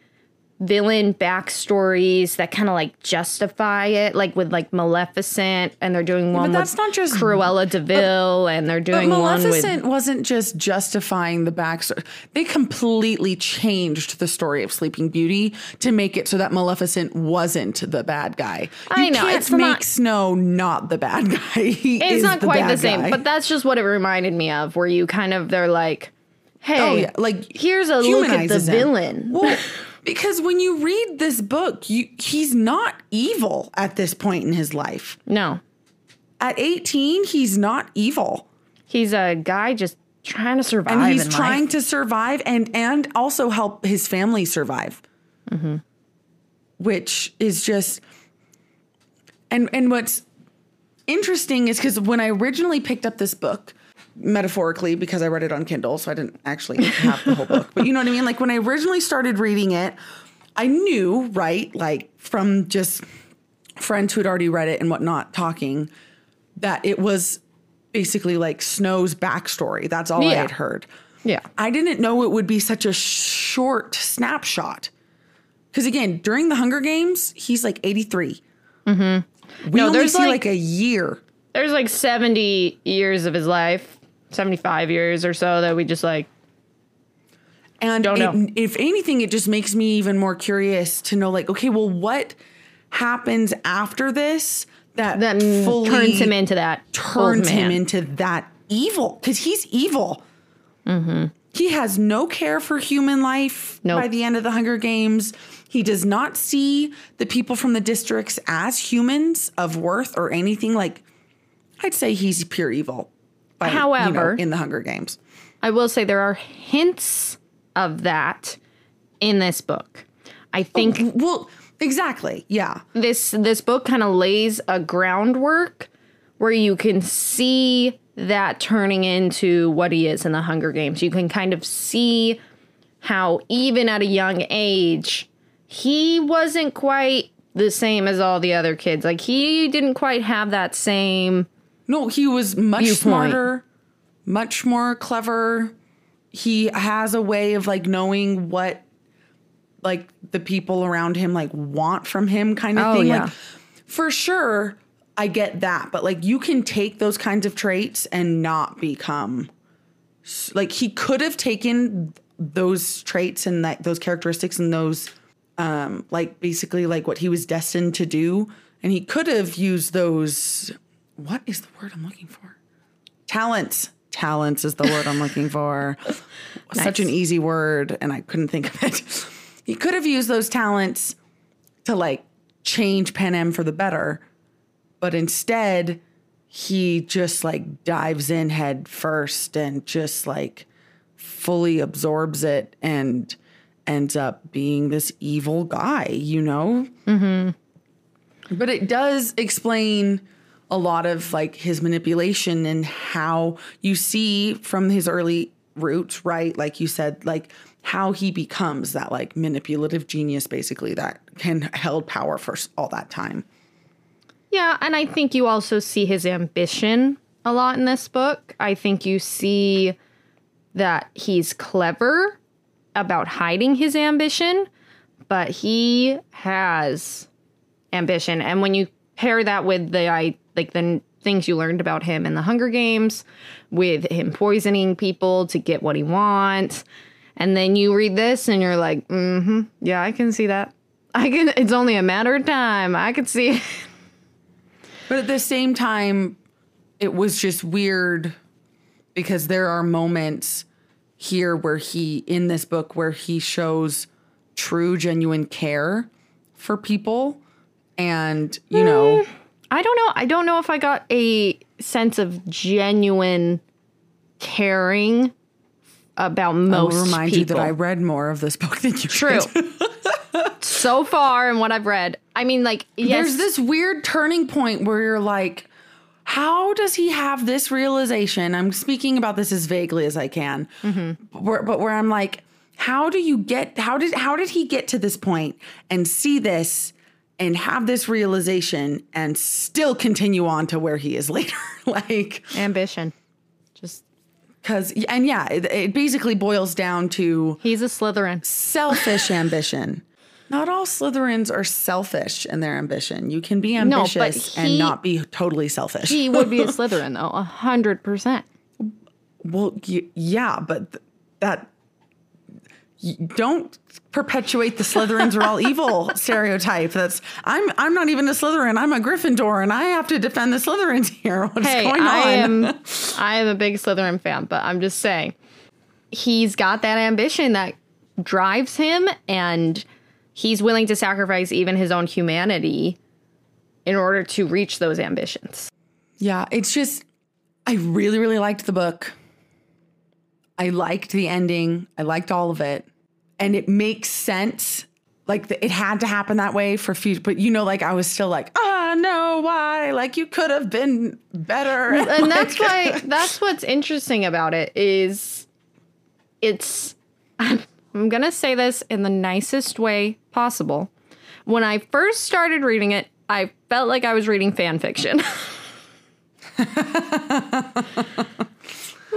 villain 0.63 1.13
backstories 1.13 2.35
that 2.37 2.51
kind 2.51 2.69
of 2.69 2.73
like 2.75 2.97
justify 3.01 3.87
it, 3.87 4.15
like 4.15 4.35
with 4.35 4.51
like 4.51 4.71
Maleficent, 4.73 5.73
and 5.81 5.93
they're 5.93 6.03
doing 6.03 6.33
one 6.33 6.51
that's 6.51 6.71
with 6.71 6.77
not 6.77 6.93
just- 6.93 7.15
Cruella 7.15 7.69
de 7.69 7.79
Vil, 7.79 8.47
and 8.47 8.67
they're 8.69 8.79
But 8.79 8.85
doing 8.85 9.09
one 9.09 9.33
with 9.35 9.43
Maleficent 9.43 9.85
wasn't 9.85 10.25
just 10.25 10.57
justifying 10.57 11.45
the 11.45 11.51
backstory. 11.51 12.03
They 12.33 12.43
completely 12.43 13.35
changed 13.35 14.19
the 14.19 14.27
story 14.27 14.63
of 14.63 14.71
Sleeping 14.71 15.09
Beauty 15.09 15.53
to 15.79 15.91
make 15.91 16.17
it 16.17 16.27
so 16.27 16.37
that 16.37 16.51
Maleficent 16.51 17.15
wasn't 17.15 17.89
the 17.89 18.03
bad 18.03 18.37
guy. 18.37 18.69
You 18.95 19.03
I 19.05 19.09
know, 19.09 19.19
can't 19.21 19.37
it's 19.37 19.51
make 19.51 19.59
not- 19.59 19.83
Snow 19.83 20.35
not 20.35 20.89
the 20.89 20.97
bad 20.97 21.29
guy. 21.29 21.39
It's 21.55 22.23
not 22.23 22.39
quite 22.39 22.67
the 22.67 22.77
same, 22.77 23.01
guy. 23.01 23.09
but 23.09 23.23
that's 23.23 23.47
just 23.47 23.65
what 23.65 23.77
it 23.77 23.83
reminded 23.83 24.33
me 24.33 24.51
of, 24.51 24.75
where 24.75 24.87
you 24.87 25.05
kind 25.07 25.33
of 25.33 25.49
they're 25.49 25.67
like, 25.67 26.11
oh, 26.13 26.59
hey, 26.61 26.79
oh 26.81 26.95
yeah, 26.95 27.11
like 27.17 27.45
here's 27.55 27.89
a 27.89 27.97
look 27.99 28.29
at 28.29 28.47
the 28.47 28.55
him. 28.55 28.61
villain. 28.61 29.27
Well, 29.31 29.57
because 30.03 30.41
when 30.41 30.59
you 30.59 30.77
read 30.83 31.19
this 31.19 31.41
book, 31.41 31.89
you 31.89 32.09
he's 32.17 32.53
not 32.55 33.01
evil 33.11 33.69
at 33.75 33.95
this 33.95 34.13
point 34.13 34.43
in 34.43 34.53
his 34.53 34.73
life. 34.73 35.17
No, 35.25 35.59
At 36.39 36.57
18, 36.59 37.25
he's 37.25 37.57
not 37.57 37.89
evil. 37.95 38.47
he's 38.85 39.13
a 39.13 39.35
guy 39.35 39.73
just 39.73 39.97
trying 40.23 40.57
to 40.57 40.63
survive. 40.63 40.97
and 40.99 41.11
he's 41.11 41.25
in 41.25 41.31
trying 41.31 41.61
life. 41.63 41.71
to 41.71 41.81
survive 41.81 42.41
and 42.45 42.69
and 42.75 43.07
also 43.15 43.49
help 43.49 43.85
his 43.85 44.07
family 44.07 44.45
survive 44.45 45.01
Mm-hmm. 45.51 45.77
which 46.77 47.33
is 47.39 47.63
just 47.65 47.99
and 49.51 49.69
and 49.73 49.91
what's 49.91 50.23
interesting 51.07 51.67
is 51.67 51.77
because 51.77 51.99
when 51.99 52.19
i 52.21 52.29
originally 52.29 52.79
picked 52.79 53.05
up 53.05 53.17
this 53.17 53.33
book 53.33 53.73
metaphorically 54.15 54.95
because 54.95 55.21
i 55.21 55.27
read 55.27 55.43
it 55.43 55.51
on 55.51 55.65
kindle 55.65 55.97
so 55.97 56.11
i 56.11 56.13
didn't 56.13 56.39
actually 56.45 56.83
have 56.83 57.23
the 57.25 57.33
whole 57.35 57.45
book 57.45 57.69
but 57.73 57.85
you 57.85 57.91
know 57.93 57.99
what 57.99 58.07
i 58.07 58.11
mean 58.11 58.25
like 58.25 58.39
when 58.39 58.51
i 58.51 58.57
originally 58.57 58.99
started 58.99 59.39
reading 59.39 59.71
it 59.71 59.93
i 60.55 60.67
knew 60.67 61.27
right 61.33 61.73
like 61.75 62.09
from 62.19 62.67
just 62.67 63.03
friends 63.75 64.13
who 64.13 64.19
had 64.19 64.27
already 64.27 64.49
read 64.49 64.67
it 64.67 64.79
and 64.79 64.89
whatnot 64.89 65.33
talking 65.33 65.89
that 66.57 66.83
it 66.85 66.99
was 66.99 67.39
basically 67.91 68.37
like 68.37 68.61
snow's 68.61 69.15
backstory 69.15 69.89
that's 69.89 70.11
all 70.11 70.23
i 70.27 70.33
had 70.35 70.51
heard 70.51 70.85
Yeah. 71.23 71.39
I 71.57 71.71
didn't 71.71 71.99
know 72.01 72.21
it 72.23 72.31
would 72.31 72.45
be 72.47 72.59
such 72.59 72.85
a 72.85 72.91
short 72.91 73.95
snapshot. 73.95 74.89
Because 75.71 75.85
again, 75.85 76.17
during 76.17 76.49
the 76.49 76.55
Hunger 76.55 76.81
Games, 76.81 77.31
he's 77.37 77.63
like 77.63 77.79
83. 77.81 78.41
Mm-hmm. 78.85 79.69
We 79.71 79.77
No, 79.79 79.85
only 79.87 79.99
there's 79.99 80.11
see 80.11 80.19
like, 80.19 80.43
like- 80.43 80.45
a 80.47 80.55
year. 80.55 81.19
There's 81.53 81.71
like 81.71 81.87
70 81.87 82.77
years 82.83 83.25
of 83.25 83.33
his 83.33 83.47
life, 83.47 83.92
75 84.35 84.89
years 84.91 85.25
or 85.25 85.33
so 85.33 85.61
that 85.61 85.75
we 85.75 85.83
just 85.85 86.03
like, 86.03 86.27
And 87.81 88.03
Don't 88.03 88.21
it- 88.21 88.33
know. 88.33 88.47
if 88.55 88.75
anything, 88.77 89.21
it 89.21 89.31
just 89.31 89.47
makes 89.47 89.75
me 89.75 89.97
even 89.97 90.17
more 90.17 90.35
curious 90.35 91.01
to 91.03 91.15
know 91.15 91.29
like, 91.29 91.49
okay, 91.49 91.69
well, 91.69 91.89
what 91.89 92.33
happens 92.91 93.53
after 93.65 94.11
this 94.11 94.65
that, 94.95 95.19
that 95.21 95.41
fully 95.41 95.89
turns 95.89 96.19
him 96.21 96.31
into 96.31 96.55
that 96.55 96.81
turns 96.93 97.49
him 97.49 97.71
into 97.71 98.01
that 98.01 98.49
evil? 98.69 99.17
Because 99.21 99.39
he's 99.39 99.65
evil. 99.67 100.23
Mm-hmm. 100.85 101.25
He 101.53 101.69
has 101.71 101.99
no 101.99 102.25
care 102.25 102.59
for 102.59 102.79
human 102.79 103.21
life 103.21 103.79
Nope. 103.83 104.01
by 104.01 104.07
the 104.07 104.23
end 104.23 104.35
of 104.37 104.43
the 104.43 104.51
Hunger 104.51 104.77
Games. 104.77 105.33
He 105.69 105.83
does 105.83 106.03
not 106.05 106.35
see 106.37 106.93
the 107.17 107.25
people 107.25 107.55
from 107.55 107.73
the 107.73 107.81
districts 107.81 108.39
as 108.47 108.77
humans 108.91 109.51
of 109.57 109.75
worth 109.77 110.17
or 110.17 110.31
anything. 110.31 110.73
Like, 110.73 111.03
I'd 111.81 111.93
say 111.93 112.13
he's 112.13 112.43
pure 112.43 112.71
evil. 112.71 113.09
By, 113.63 113.69
you 113.69 113.73
know, 113.73 113.79
However- 113.79 114.35
in 114.37 114.49
the 114.49 114.57
Hunger 114.57 114.81
Games. 114.81 115.19
I 115.61 115.71
will 115.71 115.87
say 115.87 116.03
there 116.03 116.19
are 116.19 116.33
hints 116.33 117.37
of 117.75 118.03
that 118.03 118.57
in 119.21 119.39
this 119.39 119.61
book. 119.61 120.05
I 120.53 120.61
oh, 120.61 120.63
think 120.63 121.13
Well, 121.15 121.49
exactly. 121.79 122.45
Yeah. 122.47 122.81
this 122.93 123.31
this 123.31 123.61
book 123.61 123.85
kind 123.85 124.03
of 124.03 124.13
lays 124.13 124.59
a 124.67 124.79
groundwork 124.79 125.89
where 126.37 126.51
you 126.51 126.75
can 126.75 127.01
see 127.01 127.99
that 128.15 128.59
turning 128.59 129.05
into 129.05 129.71
what 129.71 129.91
he 129.91 130.07
is 130.07 130.25
in 130.25 130.33
the 130.33 130.41
Hunger 130.41 130.71
Games. 130.71 131.01
You 131.01 131.09
can 131.09 131.29
kind 131.29 131.53
of 131.53 131.63
see 131.65 132.39
how 132.99 133.39
even 133.49 133.89
at 133.89 134.01
a 134.01 134.05
young 134.05 134.45
age 134.49 135.29
he 135.67 136.19
wasn't 136.19 136.73
quite 136.73 137.31
the 137.55 137.71
same 137.71 138.07
as 138.07 138.19
all 138.19 138.39
the 138.39 138.53
other 138.53 138.75
kids. 138.75 139.05
Like 139.05 139.21
he 139.21 139.67
didn't 139.69 139.93
quite 139.95 140.23
have 140.23 140.51
that 140.51 140.75
same 140.75 141.47
No, 141.87 142.07
he 142.07 142.27
was 142.27 142.55
much 142.55 142.83
Viewpoint. 142.83 142.99
smarter, 142.99 143.65
much 144.25 144.65
more 144.65 144.95
clever. 144.95 145.73
He 146.29 146.67
has 146.73 147.13
a 147.13 147.21
way 147.21 147.53
of 147.55 147.67
like 147.67 147.85
knowing 147.85 148.49
what 148.49 148.81
like 149.81 150.07
the 150.31 150.39
people 150.39 150.85
around 150.85 151.17
him 151.17 151.33
like 151.33 151.53
want 151.53 152.07
from 152.07 152.27
him 152.27 152.55
kind 152.55 152.79
of 152.79 152.85
Oh, 152.85 152.99
thing. 152.99 153.07
yeah. 153.07 153.23
Like 153.25 153.33
for 153.85 154.09
sure, 154.09 154.77
I 155.17 155.27
get 155.27 155.59
that, 155.59 155.91
but 155.91 156.03
like 156.03 156.23
you 156.23 156.39
can 156.39 156.63
take 156.63 156.99
those 156.99 157.17
kinds 157.17 157.45
of 157.45 157.53
traits 157.55 158.05
and 158.07 158.41
not 158.41 158.79
become 158.79 159.49
like 160.53 160.71
he 160.71 160.89
could 160.89 161.19
have 161.19 161.35
taken 161.35 162.13
those 162.39 163.03
traits 163.03 163.45
and 163.45 163.63
that 163.65 163.83
those 163.83 163.99
characteristics 163.99 164.57
and 164.57 164.71
those 164.73 165.09
um 165.57 166.05
like 166.11 166.39
basically 166.39 166.87
like 166.87 167.05
what 167.07 167.17
he 167.19 167.27
was 167.29 167.45
destined 167.45 167.93
to 167.93 168.05
do 168.05 168.47
and 168.81 168.91
he 168.91 169.01
could 169.01 169.27
have 169.27 169.55
used 169.55 169.93
those 169.93 170.71
what 171.25 171.41
is 171.45 171.61
the 171.61 171.67
word 171.81 171.91
I'm 171.93 172.03
looking 172.03 172.27
for? 172.27 172.57
Talents. 173.27 173.89
Talents 174.11 174.63
is 174.63 174.75
the 174.75 174.83
word 174.83 175.07
I'm 175.07 175.19
looking 175.19 175.49
for. 175.49 175.97
Such 176.73 176.99
an 176.99 177.09
easy 177.09 177.39
word, 177.39 177.97
and 178.01 178.13
I 178.13 178.21
couldn't 178.21 178.49
think 178.49 178.73
of 178.73 178.83
it. 178.83 179.27
He 179.63 179.75
could 179.75 179.93
have 179.93 180.05
used 180.05 180.27
those 180.27 180.49
talents 180.49 181.15
to 181.85 181.95
like 181.95 182.23
change 182.63 183.13
Panem 183.13 183.51
for 183.51 183.63
the 183.63 183.71
better, 183.71 184.21
but 184.99 185.13
instead 185.13 185.99
he 186.47 187.01
just 187.01 187.43
like 187.43 187.83
dives 187.83 188.29
in 188.29 188.49
head 188.49 188.87
first 188.87 189.57
and 189.57 189.85
just 189.85 190.27
like 190.27 190.67
fully 191.15 191.79
absorbs 191.79 192.43
it 192.43 192.75
and 192.81 193.35
ends 193.87 194.15
up 194.15 194.51
being 194.51 194.89
this 194.89 195.11
evil 195.19 195.63
guy, 195.63 196.07
you 196.11 196.41
know? 196.41 196.87
Mm-hmm. 197.07 198.55
But 198.55 198.69
it 198.69 198.87
does 198.87 199.33
explain 199.37 200.21
a 200.73 200.77
lot 200.77 201.05
of 201.05 201.31
like 201.33 201.53
his 201.53 201.83
manipulation 201.83 202.65
and 202.65 202.83
how 202.83 203.57
you 203.81 203.93
see 203.93 204.55
from 204.55 204.89
his 204.89 205.07
early 205.07 205.51
roots, 205.75 206.25
right? 206.25 206.57
Like 206.57 206.79
you 206.79 206.87
said, 206.87 207.23
like 207.25 207.53
how 207.83 208.11
he 208.11 208.31
becomes 208.31 208.93
that 208.93 209.11
like 209.11 209.37
manipulative 209.37 210.07
genius 210.07 210.47
basically 210.47 210.95
that 210.95 211.19
can 211.37 211.69
held 211.73 212.07
power 212.07 212.39
for 212.39 212.55
all 212.75 212.87
that 212.89 213.11
time. 213.11 213.45
Yeah, 214.49 214.77
and 214.81 214.95
I 214.95 215.05
think 215.05 215.35
you 215.35 215.45
also 215.45 215.77
see 215.77 216.07
his 216.07 216.25
ambition 216.25 217.17
a 217.45 217.53
lot 217.53 217.77
in 217.77 217.85
this 217.85 218.07
book. 218.07 218.55
I 218.59 218.73
think 218.73 219.05
you 219.05 219.19
see 219.19 219.95
that 220.73 221.07
he's 221.13 221.53
clever 221.53 222.39
about 222.95 223.27
hiding 223.27 223.75
his 223.75 223.95
ambition, 223.95 224.65
but 225.27 225.49
he 225.49 226.17
has 226.31 227.27
ambition. 227.91 228.41
And 228.41 228.59
when 228.63 228.73
you 228.73 228.87
pair 229.15 229.43
that 229.43 229.65
with 229.65 229.91
the 229.91 230.09
I 230.09 230.35
like 230.55 230.73
the 230.73 231.01
things 231.21 231.47
you 231.47 231.55
learned 231.55 231.81
about 231.81 232.03
him 232.03 232.25
in 232.25 232.35
the 232.35 232.41
Hunger 232.41 232.69
Games, 232.69 233.23
with 233.71 234.09
him 234.11 234.31
poisoning 234.31 234.95
people 234.95 235.47
to 235.47 235.59
get 235.59 235.81
what 235.81 235.95
he 235.95 236.03
wants, 236.03 236.83
and 237.37 237.57
then 237.57 237.75
you 237.75 237.93
read 237.95 238.15
this 238.15 238.47
and 238.47 238.61
you're 238.61 238.77
like, 238.77 239.07
mm-hmm, 239.07 239.61
yeah, 239.81 240.01
I 240.01 240.11
can 240.11 240.31
see 240.31 240.47
that. 240.47 240.73
I 241.15 241.29
can. 241.29 241.53
It's 241.57 241.71
only 241.71 241.95
a 241.95 242.03
matter 242.03 242.35
of 242.35 242.45
time. 242.45 242.95
I 242.95 243.13
can 243.13 243.25
see. 243.25 243.49
it. 243.51 243.61
But 245.09 245.19
at 245.19 245.27
the 245.27 245.37
same 245.37 245.73
time, 245.75 246.37
it 246.99 247.13
was 247.13 247.39
just 247.39 247.63
weird 247.63 248.33
because 249.13 249.47
there 249.47 249.67
are 249.67 249.83
moments 249.83 250.65
here 251.17 251.55
where 251.55 251.77
he, 251.77 252.19
in 252.25 252.47
this 252.47 252.65
book, 252.65 252.95
where 252.95 253.11
he 253.11 253.37
shows 253.37 254.07
true, 254.55 254.97
genuine 254.97 255.45
care 255.45 256.09
for 256.55 256.77
people. 256.77 257.39
And, 257.97 258.57
you 258.69 258.83
know, 258.83 259.25
I 259.73 259.81
don't 259.81 259.95
know. 259.95 260.13
I 260.15 260.25
don't 260.25 260.45
know 260.45 260.59
if 260.59 260.69
I 260.69 260.77
got 260.77 261.03
a 261.11 261.57
sense 261.79 262.19
of 262.19 262.45
genuine 262.47 263.59
caring 264.37 265.33
about 266.15 266.53
most 266.53 266.95
I'll 266.95 267.05
remind 267.05 267.31
people. 267.31 267.39
you 267.39 267.45
that 267.45 267.59
I 267.59 267.71
read 267.71 267.99
more 267.99 268.29
of 268.29 268.39
this 268.39 268.55
book 268.55 268.81
than 268.81 268.91
you 268.91 269.09
True. 269.09 269.39
so 270.61 271.03
far 271.03 271.49
and 271.49 271.59
what 271.59 271.71
I've 271.71 271.87
read. 271.87 272.17
I 272.35 272.43
mean, 272.43 272.63
like, 272.63 272.85
yes, 272.97 273.09
There's 273.09 273.37
this 273.37 273.57
weird 273.57 274.03
turning 274.03 274.47
point 274.47 274.83
where 274.83 275.01
you're 275.01 275.19
like, 275.19 275.67
how 276.23 276.75
does 276.75 276.93
he 276.93 277.09
have 277.09 277.47
this 277.47 277.71
realization? 277.71 278.53
I'm 278.53 278.71
speaking 278.71 279.17
about 279.17 279.37
this 279.37 279.51
as 279.51 279.65
vaguely 279.65 280.05
as 280.05 280.15
I 280.15 280.27
can, 280.27 280.67
but, 280.83 281.41
where, 281.41 281.63
but 281.63 281.79
where 281.79 281.93
I'm 281.93 282.09
like, 282.09 282.43
how 282.75 283.09
do 283.09 283.19
you 283.19 283.39
get? 283.39 283.77
How 283.79 283.97
did 283.97 284.13
how 284.13 284.35
did 284.35 284.49
he 284.49 284.65
get 284.65 284.87
to 284.89 284.99
this 284.99 285.17
point 285.17 285.57
and 285.89 286.07
see 286.07 286.39
this 286.39 286.93
and 287.39 287.57
have 287.57 287.87
this 287.87 288.07
realization 288.07 289.03
and 289.13 289.37
still 289.37 289.95
continue 289.95 290.45
on 290.47 290.67
to 290.67 290.79
where 290.79 290.97
he 290.97 291.15
is 291.17 291.29
later? 291.37 291.55
like, 291.85 292.43
ambition. 292.55 293.11
Just 293.73 294.03
because 294.61 294.91
and 295.09 295.25
yeah, 295.25 295.47
it, 295.51 295.65
it 295.65 295.93
basically 295.93 296.35
boils 296.35 296.73
down 296.75 297.09
to 297.09 297.59
he's 297.61 297.81
a 297.81 297.85
Slytherin. 297.85 298.45
selfish 298.45 299.29
ambition. 299.43 300.01
Not 300.49 300.69
all 300.69 300.85
Slytherins 300.85 301.51
are 301.51 301.63
selfish 301.63 302.45
in 302.45 302.59
their 302.59 302.77
ambition. 302.77 303.31
You 303.31 303.41
can 303.41 303.59
be 303.59 303.75
ambitious 303.75 304.53
he- 304.55 304.61
and 304.61 304.77
not 304.77 305.01
be 305.01 305.19
totally 305.31 305.67
selfish. 305.67 306.09
He 306.09 306.29
would 306.29 306.49
be 306.49 306.61
a 306.61 306.67
Slytherin 306.67 307.15
though, 307.15 307.29
a 307.35 307.41
hundred 307.43 308.03
percent. 308.03 308.45
well, 309.43 309.73
y- 309.87 310.03
yeah, 310.15 310.59
but 310.59 310.91
th- 310.91 311.03
that 311.39 311.67
don't 313.35 313.77
perpetuate 314.11 314.77
the 314.77 314.83
Slytherins 314.83 315.35
are 315.35 315.43
all 315.43 315.59
evil 315.59 316.11
stereotype. 316.15 316.91
That's 316.91 317.21
I'm 317.43 317.69
I'm 317.77 317.93
not 317.93 318.09
even 318.09 318.27
a 318.27 318.31
Slytherin. 318.31 318.77
I'm 318.77 318.93
a 318.93 318.99
Gryffindor, 318.99 319.61
and 319.61 319.73
I 319.73 319.83
have 319.85 320.07
to 320.07 320.19
defend 320.19 320.53
the 320.53 320.57
Slytherins 320.57 321.09
here. 321.09 321.47
What's 321.53 321.67
Hey, 321.67 321.83
going 321.83 322.01
on? 322.01 322.07
I 322.07 322.21
am 322.31 322.65
I 323.17 323.35
am 323.37 323.47
a 323.47 323.55
big 323.55 323.75
Slytherin 323.75 324.21
fan, 324.21 324.45
but 324.45 324.63
I'm 324.63 324.79
just 324.81 324.99
saying 324.99 325.33
he's 326.11 326.55
got 326.55 326.81
that 326.83 326.97
ambition 326.97 327.53
that 327.53 327.73
drives 328.21 328.75
him 328.75 329.09
and 329.27 329.83
he's 330.33 330.61
willing 330.61 330.85
to 330.87 330.95
sacrifice 330.95 331.51
even 331.51 331.75
his 331.75 331.91
own 331.91 332.05
humanity 332.05 332.97
in 333.85 333.95
order 333.95 334.23
to 334.23 334.47
reach 334.47 334.79
those 334.79 334.99
ambitions. 334.99 335.69
Yeah, 336.19 336.45
it's 336.51 336.73
just 336.73 337.03
I 337.67 337.73
really 337.75 338.19
really 338.19 338.39
liked 338.39 338.65
the 338.65 338.71
book. 338.71 339.11
I 340.57 340.69
liked 340.69 341.11
the 341.11 341.27
ending. 341.27 341.87
I 341.97 342.03
liked 342.03 342.31
all 342.31 342.51
of 342.51 342.61
it. 342.61 342.87
And 343.39 343.55
it 343.55 343.67
makes 343.67 344.09
sense. 344.09 344.85
Like 345.27 345.47
the, 345.47 345.63
it 345.63 345.71
had 345.71 345.99
to 346.01 346.07
happen 346.07 346.37
that 346.37 346.53
way 346.53 346.77
for 346.77 346.93
future, 346.93 347.21
but 347.21 347.39
you 347.39 347.49
know, 347.49 347.63
like 347.63 347.81
I 347.81 347.93
was 347.93 348.07
still 348.07 348.27
like, 348.27 348.51
ah, 348.57 348.95
no, 348.97 349.39
why? 349.41 349.91
Like 349.91 350.17
you 350.17 350.25
could 350.25 350.51
have 350.51 350.69
been 350.69 351.17
better. 351.33 351.93
And 351.93 352.31
that's 352.31 352.59
why 352.59 352.99
that's 353.05 353.39
what's 353.39 353.63
interesting 353.63 354.25
about 354.25 354.53
it 354.53 354.71
is 354.75 355.47
it's 356.41 356.95
I'm, 357.39 357.61
I'm 357.93 358.09
going 358.09 358.23
to 358.23 358.31
say 358.31 358.55
this 358.55 358.83
in 358.89 359.03
the 359.03 359.09
nicest 359.09 359.79
way 359.79 360.17
possible. 360.31 360.89
When 361.45 361.63
I 361.63 361.79
first 361.79 362.21
started 362.21 362.63
reading 362.63 362.91
it, 362.91 363.07
I 363.29 363.51
felt 363.69 363.87
like 363.87 364.05
I 364.05 364.13
was 364.13 364.27
reading 364.27 364.51
fan 364.53 364.79
fiction. 364.79 365.21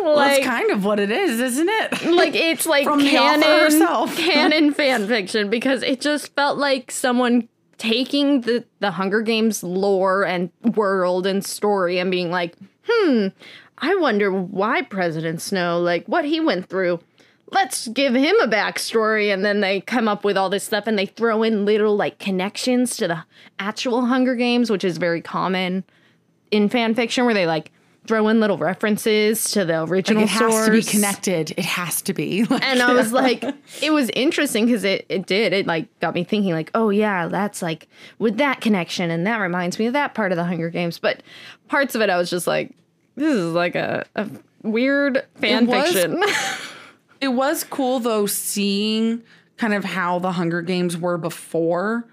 Well, 0.07 0.15
like, 0.15 0.45
that's 0.45 0.47
kind 0.47 0.71
of 0.71 0.85
what 0.85 1.01
it 1.01 1.11
is, 1.11 1.41
isn't 1.41 1.69
it? 1.69 2.05
like 2.13 2.37
it's 2.37 2.65
like 2.65 2.87
canon, 2.87 4.09
canon 4.17 4.73
fan 4.73 5.09
fiction 5.09 5.51
because 5.51 5.83
it 5.83 6.01
just 6.01 6.33
felt 6.37 6.59
like 6.59 6.93
someone 6.93 7.49
taking 7.77 8.43
the 8.43 8.65
the 8.79 8.93
Hunger 8.93 9.21
Games 9.21 9.65
lore 9.65 10.25
and 10.25 10.53
world 10.77 11.27
and 11.27 11.45
story 11.45 11.99
and 11.99 12.09
being 12.09 12.31
like, 12.31 12.55
hmm, 12.89 13.29
I 13.79 13.97
wonder 13.97 14.31
why 14.31 14.83
President 14.83 15.43
Snow, 15.43 15.81
like 15.81 16.07
what 16.07 16.25
he 16.25 16.39
went 16.39 16.69
through. 16.69 17.01
Let's 17.51 17.89
give 17.89 18.15
him 18.15 18.37
a 18.41 18.47
backstory, 18.47 19.33
and 19.33 19.45
then 19.45 19.61
they 19.61 19.81
come 19.81 20.07
up 20.07 20.23
with 20.23 20.37
all 20.37 20.51
this 20.51 20.63
stuff, 20.63 20.87
and 20.87 20.97
they 20.97 21.07
throw 21.07 21.43
in 21.43 21.65
little 21.65 21.97
like 21.97 22.21
connections 22.21 22.97
to 22.99 23.09
the 23.09 23.25
actual 23.59 24.07
Hunger 24.07 24.37
Games, 24.37 24.71
which 24.71 24.85
is 24.85 24.99
very 24.99 25.21
common 25.21 25.83
in 26.53 26.69
fan 26.69 26.95
fiction, 26.95 27.25
where 27.25 27.35
they 27.35 27.47
like 27.47 27.73
throw 28.07 28.29
in 28.29 28.41
little 28.41 28.59
references 28.59 29.51
to 29.53 29.65
the 29.65 29.83
original 29.85 30.23
it 30.23 30.29
has 30.29 30.67
to 30.67 30.71
be 30.71 30.83
connected. 30.83 31.51
It 31.53 31.65
has 31.65 32.03
to 32.03 32.15
be. 32.15 32.47
And 32.51 32.83
I 32.83 32.93
was 32.93 33.13
like, 33.13 33.45
it 33.83 33.93
was 33.93 34.11
interesting 34.15 34.67
because 34.67 34.85
it, 34.85 35.07
it 35.09 35.27
did. 35.27 35.53
It 35.53 35.67
like 35.67 35.87
got 36.01 36.15
me 36.15 36.25
thinking, 36.25 36.53
like, 36.53 36.71
oh 36.75 36.91
yeah, 36.91 37.29
that's 37.29 37.63
like 37.63 37.89
with 38.19 38.39
that 38.39 38.61
connection, 38.61 39.11
and 39.11 39.27
that 39.27 39.39
reminds 39.39 39.79
me 39.79 39.87
of 39.87 39.93
that 39.93 40.15
part 40.15 40.33
of 40.33 40.37
the 40.37 40.45
Hunger 40.45 40.71
Games. 40.71 40.99
But 40.99 41.23
parts 41.69 41.95
of 41.95 42.01
it, 42.01 42.11
I 42.11 42.17
was 42.17 42.31
just 42.31 42.47
like, 42.47 42.73
this 43.17 43.35
is 43.35 43.53
like 43.53 43.75
a, 43.75 44.05
a 44.17 44.29
weird 44.63 45.25
fan 45.37 45.65
It 45.65 45.69
was- 45.69 45.93
fiction. 45.93 46.23
It 47.19 47.29
was 47.29 47.65
cool 47.65 47.99
though 47.99 48.27
seeing 48.27 49.23
kind 49.57 49.73
of 49.73 49.85
how 49.85 50.19
the 50.19 50.33
Hunger 50.33 50.61
Games 50.61 50.99
were 50.99 51.17
before 51.17 52.05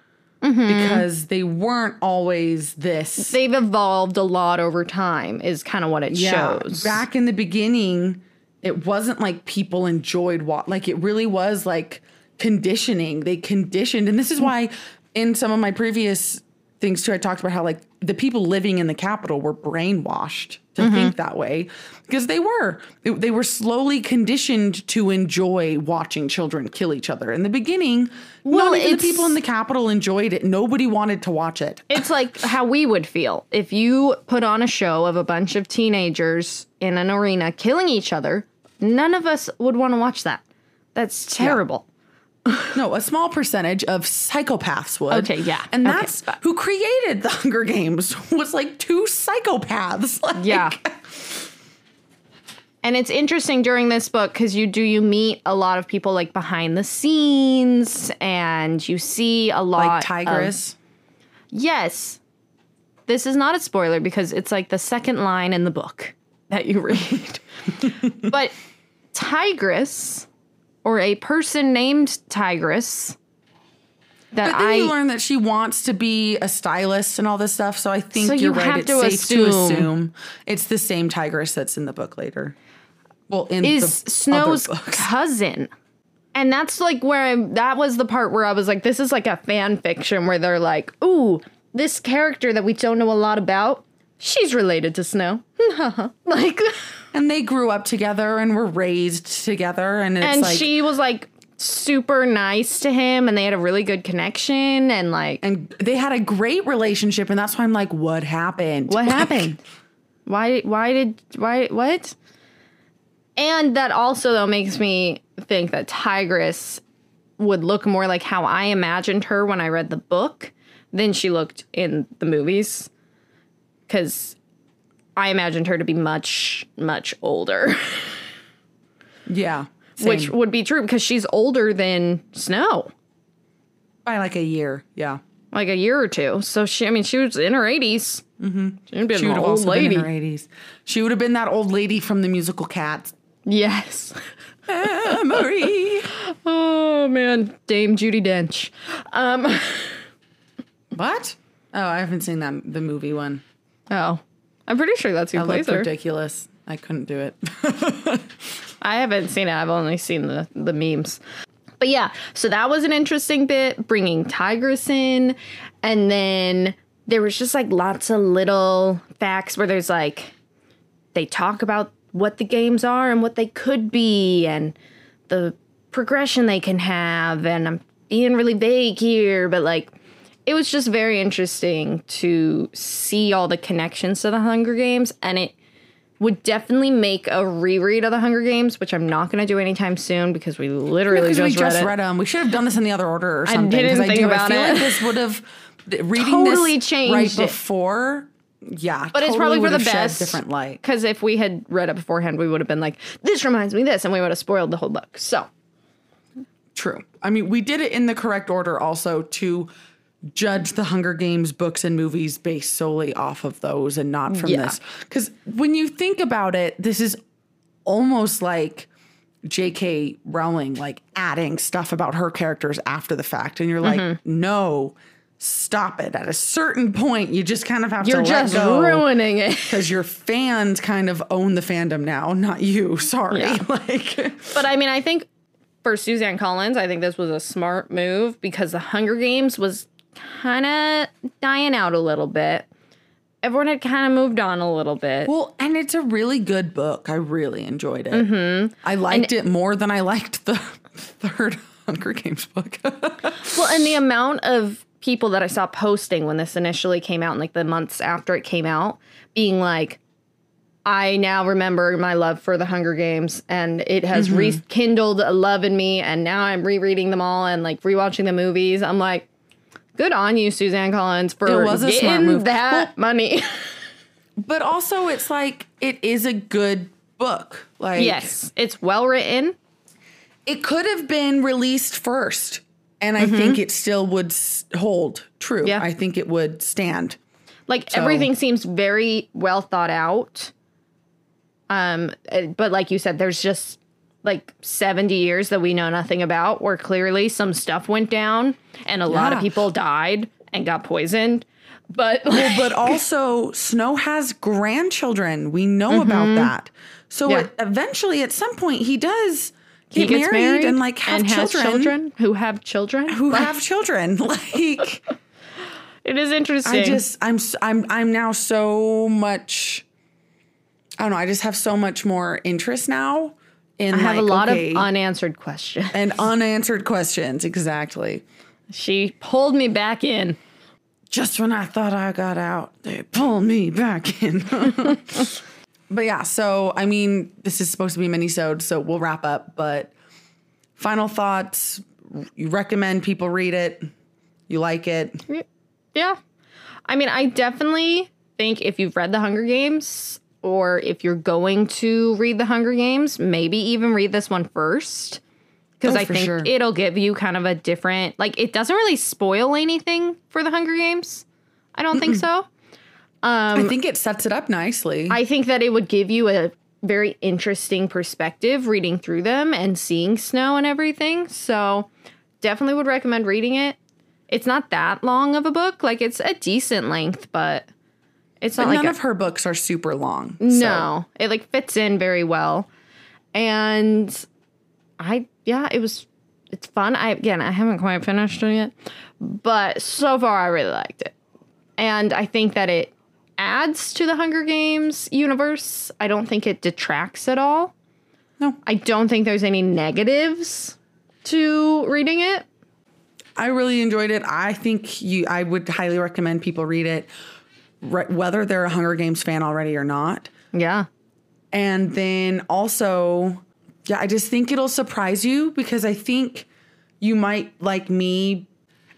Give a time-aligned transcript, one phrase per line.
[0.43, 0.67] Mm-hmm.
[0.67, 3.31] because they weren't always this.
[3.31, 6.83] They've evolved a lot over time, is kind of what it shows.
[6.83, 8.21] Back in the beginning,
[8.62, 12.01] it wasn't like people enjoyed what like it really was like
[12.39, 13.21] conditioning.
[13.21, 14.69] They conditioned and this is why
[15.13, 16.41] in some of my previous
[16.79, 20.58] things too I talked about how like the people living in the capital were brainwashed
[20.75, 20.93] to Mm-hmm.
[20.95, 21.67] think that way
[22.07, 27.31] because they were They- they were slowly conditioned to enjoy watching children kill each other.
[27.31, 28.09] In the beginning,
[28.43, 30.43] Well, the people in the capital enjoyed it.
[30.43, 31.81] Nobody wanted to watch it.
[31.89, 35.55] It's like how we would feel if you put on a show of a bunch
[35.55, 38.45] of teenagers in an arena killing each other.
[38.79, 40.41] None of us would want to watch that.
[40.93, 41.86] That's terrible.
[42.75, 45.13] No, a small percentage of psychopaths would.
[45.23, 45.63] Okay, yeah.
[45.71, 50.21] And Okay, that's who created the Hunger Games was like two psychopaths.
[50.23, 50.71] Like, Yeah.
[52.86, 56.13] And it's interesting during this book because you do you meet a lot of people
[56.13, 60.75] like behind the scenes and you see a lot Like of- Tigris.
[61.49, 62.19] yes.
[63.06, 66.13] This is not a spoiler because it's like the second line in the book
[66.49, 67.39] that you read.
[68.21, 68.51] but
[69.13, 70.27] Tigris
[70.84, 73.17] or a person named Tigris
[74.34, 77.38] that but then I you learn that she wants to be a stylist and all
[77.38, 77.78] this stuff.
[77.78, 78.65] So I think So you're you right.
[78.65, 80.13] have It's to safe to assume- assume
[80.48, 82.56] it's the same Tigris that's in the book later.
[83.30, 85.69] Well, in is the Snow's cousin.
[86.36, 89.12] And that's like where I that was the part where I was like, this is
[89.12, 91.39] like a fan fiction where they're like, ooh,
[91.76, 93.86] this character that we don't know a lot about,
[94.23, 95.43] she's related to Snow.
[96.25, 96.62] like
[97.13, 99.99] And they grew up together and were raised together.
[99.99, 103.57] And it's and like, she was like super nice to him and they had a
[103.57, 107.29] really good connection and like and they had a great relationship.
[107.29, 108.88] And that's why I'm like, what happened?
[108.93, 109.62] what Like, happened?
[110.25, 112.15] Why why did why what?
[113.36, 116.79] And that also though makes me think that Tigris
[117.39, 120.53] would look more like how I imagined her when I read the book
[120.93, 122.89] than she looked in the movies.
[123.93, 124.36] Cause
[125.15, 127.75] I imagined her to be much, much older.
[129.29, 129.67] Yeah.
[130.01, 132.91] Which would be true because she's older than Snow.
[134.03, 134.84] by like a year.
[134.95, 135.19] Yeah.
[135.53, 136.41] Like a year or two.
[136.41, 138.23] So she I mean she was in her 80s.
[138.41, 138.69] Mm-hmm.
[138.91, 139.95] She'd been She an would have old lady.
[139.95, 140.47] been in her 80s.
[140.84, 143.13] She would have been that old lady from the musical Cats.
[143.45, 144.13] Yes.
[144.67, 146.01] Marie.
[146.45, 148.71] Oh man, Dame Judi Dench.
[149.13, 149.45] Um,
[150.95, 151.36] what?
[151.73, 153.41] Oh, I haven't seen that the movie one.
[153.93, 154.19] Oh,
[154.67, 155.77] I'm pretty sure that's who That plays her.
[155.79, 156.47] ridiculous.
[156.67, 157.36] I couldn't do it.
[158.82, 159.53] I haven't seen it.
[159.53, 161.19] I've only seen the the memes.
[161.79, 165.36] But yeah, so that was an interesting bit bringing Tigris in,
[165.82, 166.73] and then
[167.08, 170.34] there was just like lots of little facts where there's like
[171.13, 174.77] they talk about what the games are and what they could be and
[175.27, 175.53] the
[175.91, 179.89] progression they can have and I'm being really vague here, but like
[180.45, 185.38] it was just very interesting to see all the connections to the Hunger Games and
[185.39, 185.53] it
[186.19, 189.60] would definitely make a reread of the Hunger Games, which I'm not going to do
[189.60, 192.17] anytime soon because we literally Because just, we just read, read, them.
[192.17, 193.77] We should have done this in the other order or something.
[193.77, 194.25] I didn't think do.
[194.27, 194.69] about I feel it.
[194.73, 195.41] like this would have
[196.10, 197.38] reading Totally this changed right it.
[197.38, 198.27] before.
[198.62, 200.19] Yeah, But it's probably for the best.
[200.19, 200.82] different light.
[200.82, 203.82] Because if we had read it beforehand, we would have been like, "This reminds me
[203.82, 205.17] of this," and we would have spoiled the whole book.
[205.17, 205.47] So
[206.75, 207.03] True.
[207.21, 209.67] I mean, we did it in the correct order also to
[210.33, 214.49] judge the Hunger Games books and movies based solely off of those and not from
[214.49, 214.63] Yeah.
[214.65, 214.79] this.
[215.01, 217.17] Because when you think about it, this is
[217.83, 218.88] almost like
[219.45, 220.17] J.K.
[220.23, 224.39] Rowling like adding stuff about her characters after the fact, and you're like, Mm-hmm.
[224.39, 224.95] no,
[225.38, 226.15] stop it.
[226.15, 228.12] At a certain point, you just kind of have to.
[228.12, 228.79] you're to just let go.
[228.81, 229.49] ruining it.
[229.51, 232.95] because your fans kind of own the fandom now, not you.
[233.13, 233.41] Sorry.
[233.41, 233.57] Yeah.
[233.67, 234.15] like,
[234.53, 235.27] But I mean, I think
[235.83, 239.88] for Suzanne Collins, I think this was a smart move because the Hunger Games was
[240.41, 242.65] kind of dying out a little bit.
[243.41, 245.28] Everyone had kind of moved on a little bit.
[245.28, 247.10] well, and it's a really good book.
[247.10, 248.13] I really enjoyed it.
[248.13, 248.73] Mm-hmm.
[248.86, 250.56] I liked it more than I liked the
[250.95, 252.80] third Hunger Games book.
[253.58, 257.32] Well, and the amount of people that I saw posting when this initially came out,
[257.32, 258.97] and like the months after it came out,
[259.36, 259.99] being like,
[260.86, 265.63] I now remember my love for the Hunger Games, and it has rekindled a love
[265.63, 268.82] in me, and now I'm rereading them all and like rewatching the movies.
[268.82, 269.28] I'm like,
[269.95, 272.43] good on you, Suzanne Collins, for It was a getting smart move.
[272.45, 273.41] that money.
[274.38, 277.67] but also, it's like it is a good book.
[277.79, 279.56] Like, yes, it's well written.
[280.45, 282.62] it could have been released first,
[283.01, 284.34] and I think it still would
[284.75, 285.65] hold true.
[285.65, 285.82] Yeah.
[285.82, 287.17] I think it would stand.
[287.67, 290.51] Like everything seems very well thought out.
[291.69, 293.79] Um, uh, but like you said, there's just
[294.23, 298.55] like 70 years that we know nothing about, where clearly some stuff went down
[298.86, 301.45] and a lot of people died and got poisoned.
[301.89, 305.51] But but also Snow has grandchildren.
[305.51, 306.12] We know mm-hmm.
[306.12, 306.69] about that.
[307.09, 307.39] So Yeah.
[307.41, 309.51] it- eventually, at some point, he does
[309.89, 313.09] he get gets married, married and like have and has children, children who have children.
[313.09, 314.17] who have children.
[314.23, 315.03] Like
[316.03, 316.81] it is interesting.
[316.81, 319.86] I just, I'm, I'm, I'm now so much.
[320.99, 321.17] I don't know.
[321.17, 323.33] I just have so much more interest now
[323.79, 325.89] in I have like, a lot okay, of unanswered questions.
[325.93, 327.43] and unanswered questions.
[327.45, 328.23] Exactly.
[328.71, 330.38] She pulled me back in.
[331.09, 334.39] just when I thought I got out, they pull me back in.
[335.91, 339.55] but yeah, so I mean, this is supposed to be mini-sode, so we'll wrap up.
[339.55, 339.91] But
[340.75, 341.81] final thoughts:
[342.36, 343.83] you recommend people read it?
[344.47, 345.25] You like it?
[345.93, 346.15] Yeah.
[346.86, 351.67] I mean, I definitely think if you've read The Hunger Games or if you're going
[351.67, 355.21] to read The Hunger Games, maybe even read this one first.
[355.79, 356.41] Because Oh, I think sure.
[356.45, 360.49] it'll give you kind of a different, like, it doesn't really spoil anything for The
[360.51, 361.25] Hunger Games.
[361.75, 362.45] I don't think so.
[363.23, 365.06] I think it sets it up nicely.
[365.06, 366.51] Um, I think that it would give you a
[366.84, 371.27] very interesting perspective reading through them and seeing snow and everything.
[371.29, 371.89] So
[372.41, 373.77] definitely would recommend reading it.
[374.27, 375.84] It's not that long of a book.
[375.84, 377.67] Like it's a decent length, but
[378.43, 380.38] it's not None like a, of her books are super long.
[380.39, 381.06] so- no.
[381.19, 382.67] It like fits in very well.
[383.34, 384.25] And
[384.99, 386.06] I yeah, it was
[386.51, 386.95] it's fun.
[386.95, 388.71] I again, I haven't quite finished it yet,
[389.19, 391.13] but so far I really liked it.
[391.77, 392.93] And I think that it
[393.38, 395.91] adds to the Hunger Games universe.
[395.99, 397.73] I don't think it detracts at all.
[398.39, 398.56] No.
[398.67, 400.77] I don't think there's any negatives
[401.25, 402.45] to reading it.
[403.36, 404.21] I really enjoyed it.
[404.25, 405.25] I think you.
[405.27, 407.10] I would highly recommend people read it,
[407.84, 410.30] re- whether they're a Hunger Games fan already or not.
[410.52, 410.86] Yeah.
[411.52, 413.43] And then also,
[413.86, 416.48] yeah, I just think it'll surprise you because I think
[417.00, 418.48] you might, like me,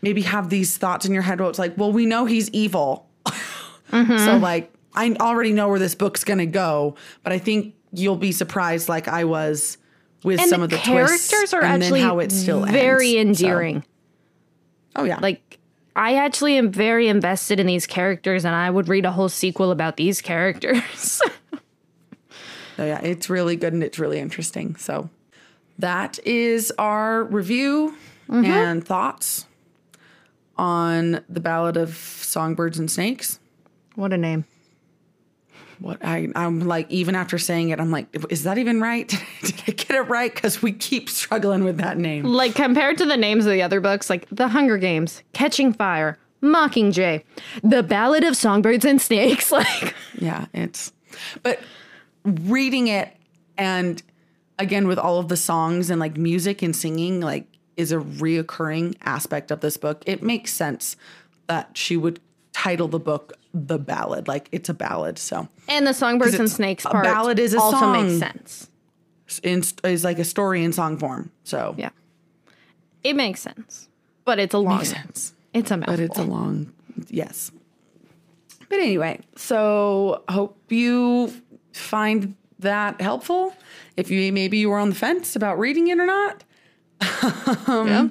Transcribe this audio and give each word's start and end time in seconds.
maybe 0.01 0.21
have 0.21 0.49
these 0.49 0.77
thoughts 0.77 1.05
in 1.05 1.13
your 1.13 1.23
head 1.23 1.39
where 1.39 1.49
it's 1.49 1.59
like, 1.59 1.77
well, 1.77 1.91
we 1.91 2.05
know 2.05 2.25
he's 2.25 2.49
evil. 2.51 3.09
So, 3.91 3.97
mm-hmm. 3.97 4.43
like, 4.43 4.73
I 4.95 5.15
already 5.21 5.53
know 5.53 5.69
where 5.69 5.79
this 5.79 5.95
book's 5.95 6.23
going 6.23 6.39
to 6.39 6.47
go, 6.47 6.95
but 7.23 7.31
I 7.31 7.37
think 7.37 7.75
you'll 7.93 8.17
be 8.17 8.31
surprised, 8.31 8.89
like 8.89 9.07
I 9.07 9.23
was 9.25 9.77
with 10.23 10.41
And 10.41 10.49
some 10.49 10.61
the 10.61 10.65
of 10.65 10.69
the 10.71 10.77
characters 10.77 11.29
twists 11.29 11.53
are 11.53 11.61
and 11.61 11.83
actually 11.83 12.01
then 12.01 12.09
how 12.09 12.19
it 12.19 12.31
still 12.31 12.65
very 12.65 13.17
ends. 13.17 13.39
So- 13.39 13.45
endearing. 13.45 13.85
oh, 14.95 15.03
yeah. 15.03 15.19
like 15.21 15.44
I 15.95 16.15
actually 16.15 16.57
am 16.57 16.71
very 16.71 17.07
invested 17.07 17.59
in 17.59 17.67
these 17.67 17.87
characters 17.87 18.43
and 18.43 18.53
I 18.53 18.69
would 18.69 18.89
read 18.89 19.05
a 19.05 19.11
whole 19.11 19.29
sequel 19.29 19.71
about 19.71 19.97
these 19.97 20.21
characters. 20.21 21.21
So 22.75 22.83
yeah, 22.85 22.99
it's 23.01 23.29
really 23.29 23.55
good 23.55 23.73
and 23.73 23.81
it's 23.81 23.99
really 23.99 24.19
interesting. 24.19 24.75
So 24.75 25.09
that 25.79 26.19
is 26.25 26.73
our 26.77 27.23
review 27.23 27.95
mm-hmm. 28.29 28.45
and 28.45 28.85
thoughts 28.85 29.45
on 30.57 31.23
the 31.29 31.39
Ballad 31.39 31.77
of 31.77 31.95
Songbirds 31.95 32.77
and 32.77 32.89
Snakes. 32.89 33.39
what 33.95 34.11
a 34.11 34.17
name. 34.17 34.45
What 35.79 36.03
I 36.03 36.29
I'm 36.35 36.61
like 36.61 36.89
even 36.89 37.15
after 37.15 37.37
saying 37.37 37.69
it, 37.69 37.79
I'm 37.79 37.91
like, 37.91 38.07
is 38.29 38.43
that 38.43 38.57
even 38.57 38.81
right? 38.81 39.07
Did 39.41 39.63
I 39.67 39.71
get 39.71 39.91
it 39.91 40.01
right? 40.01 40.33
Because 40.33 40.61
we 40.61 40.71
keep 40.71 41.09
struggling 41.09 41.63
with 41.63 41.77
that 41.77 41.97
name. 41.97 42.23
Like 42.23 42.55
compared 42.55 42.97
to 42.99 43.05
the 43.05 43.17
names 43.17 43.45
of 43.45 43.51
the 43.51 43.61
other 43.61 43.81
books 43.81 44.09
like 44.09 44.27
The 44.29 44.47
Hunger 44.47 44.77
Games, 44.77 45.23
Catching 45.33 45.73
Fire, 45.73 46.17
Mockingjay, 46.41 47.23
The 47.63 47.83
Ballad 47.83 48.23
of 48.23 48.37
Songbirds 48.37 48.85
and 48.85 49.01
Snakes 49.01 49.51
like 49.51 49.95
Yeah, 50.15 50.45
it's 50.53 50.91
but 51.43 51.59
reading 52.23 52.87
it 52.87 53.15
and 53.57 54.01
again 54.59 54.87
with 54.87 54.97
all 54.97 55.19
of 55.19 55.27
the 55.27 55.37
songs 55.37 55.89
and 55.89 55.99
like 55.99 56.17
music 56.17 56.61
and 56.61 56.75
singing, 56.75 57.21
like 57.21 57.45
is 57.77 57.91
a 57.91 57.97
reoccurring 57.97 58.95
aspect 59.01 59.51
of 59.51 59.59
this 59.59 59.77
book, 59.77 60.03
it 60.05 60.23
makes 60.23 60.53
sense 60.53 60.95
that 61.47 61.77
she 61.77 61.97
would 61.97 62.19
title 62.55 62.87
the 62.87 62.99
book 62.99 63.33
The 63.53 63.77
Ballad. 63.77 64.29
Like 64.29 64.47
it's 64.53 64.69
a 64.69 64.73
ballad. 64.73 65.19
So 65.19 65.49
And 65.67 65.85
the 65.85 65.93
songbirds 65.93 66.35
and 66.35 66.49
snakes 66.49 66.85
a 66.85 66.89
part 66.89 67.03
ballad 67.03 67.37
is 67.37 67.53
a 67.53 67.59
also 67.59 67.77
song. 67.79 67.91
makes 68.07 68.19
sense. 68.19 68.69
in, 69.43 69.61
is 69.83 70.05
like 70.05 70.19
a 70.19 70.23
story 70.23 70.63
in 70.63 70.71
song 70.71 70.97
form. 70.97 71.31
So 71.43 71.75
Yeah. 71.77 71.89
It 73.03 73.15
makes 73.17 73.41
sense. 73.41 73.89
But 74.23 74.39
it's 74.39 74.53
a 74.53 74.57
long 74.57 74.77
makes 74.77 74.89
sense. 74.89 75.33
It's 75.53 75.69
a 75.69 75.75
mouthful. 75.77 75.97
But 75.97 75.99
it's 76.03 76.17
a 76.17 76.23
long, 76.23 76.71
yes. 77.09 77.51
But 78.69 78.79
anyway, 78.79 79.19
so 79.35 80.23
hope 80.29 80.57
you 80.69 81.31
find 81.73 82.35
that 82.59 82.99
helpful. 83.01 83.53
If 83.97 84.09
you 84.09 84.31
maybe 84.31 84.57
you 84.59 84.69
were 84.69 84.79
on 84.79 84.89
the 84.89 84.95
fence 84.95 85.35
about 85.35 85.59
reading 85.59 85.87
it 85.89 85.99
or 85.99 86.05
not, 86.05 86.43
um, 87.67 87.87
Yeah. 87.87 88.07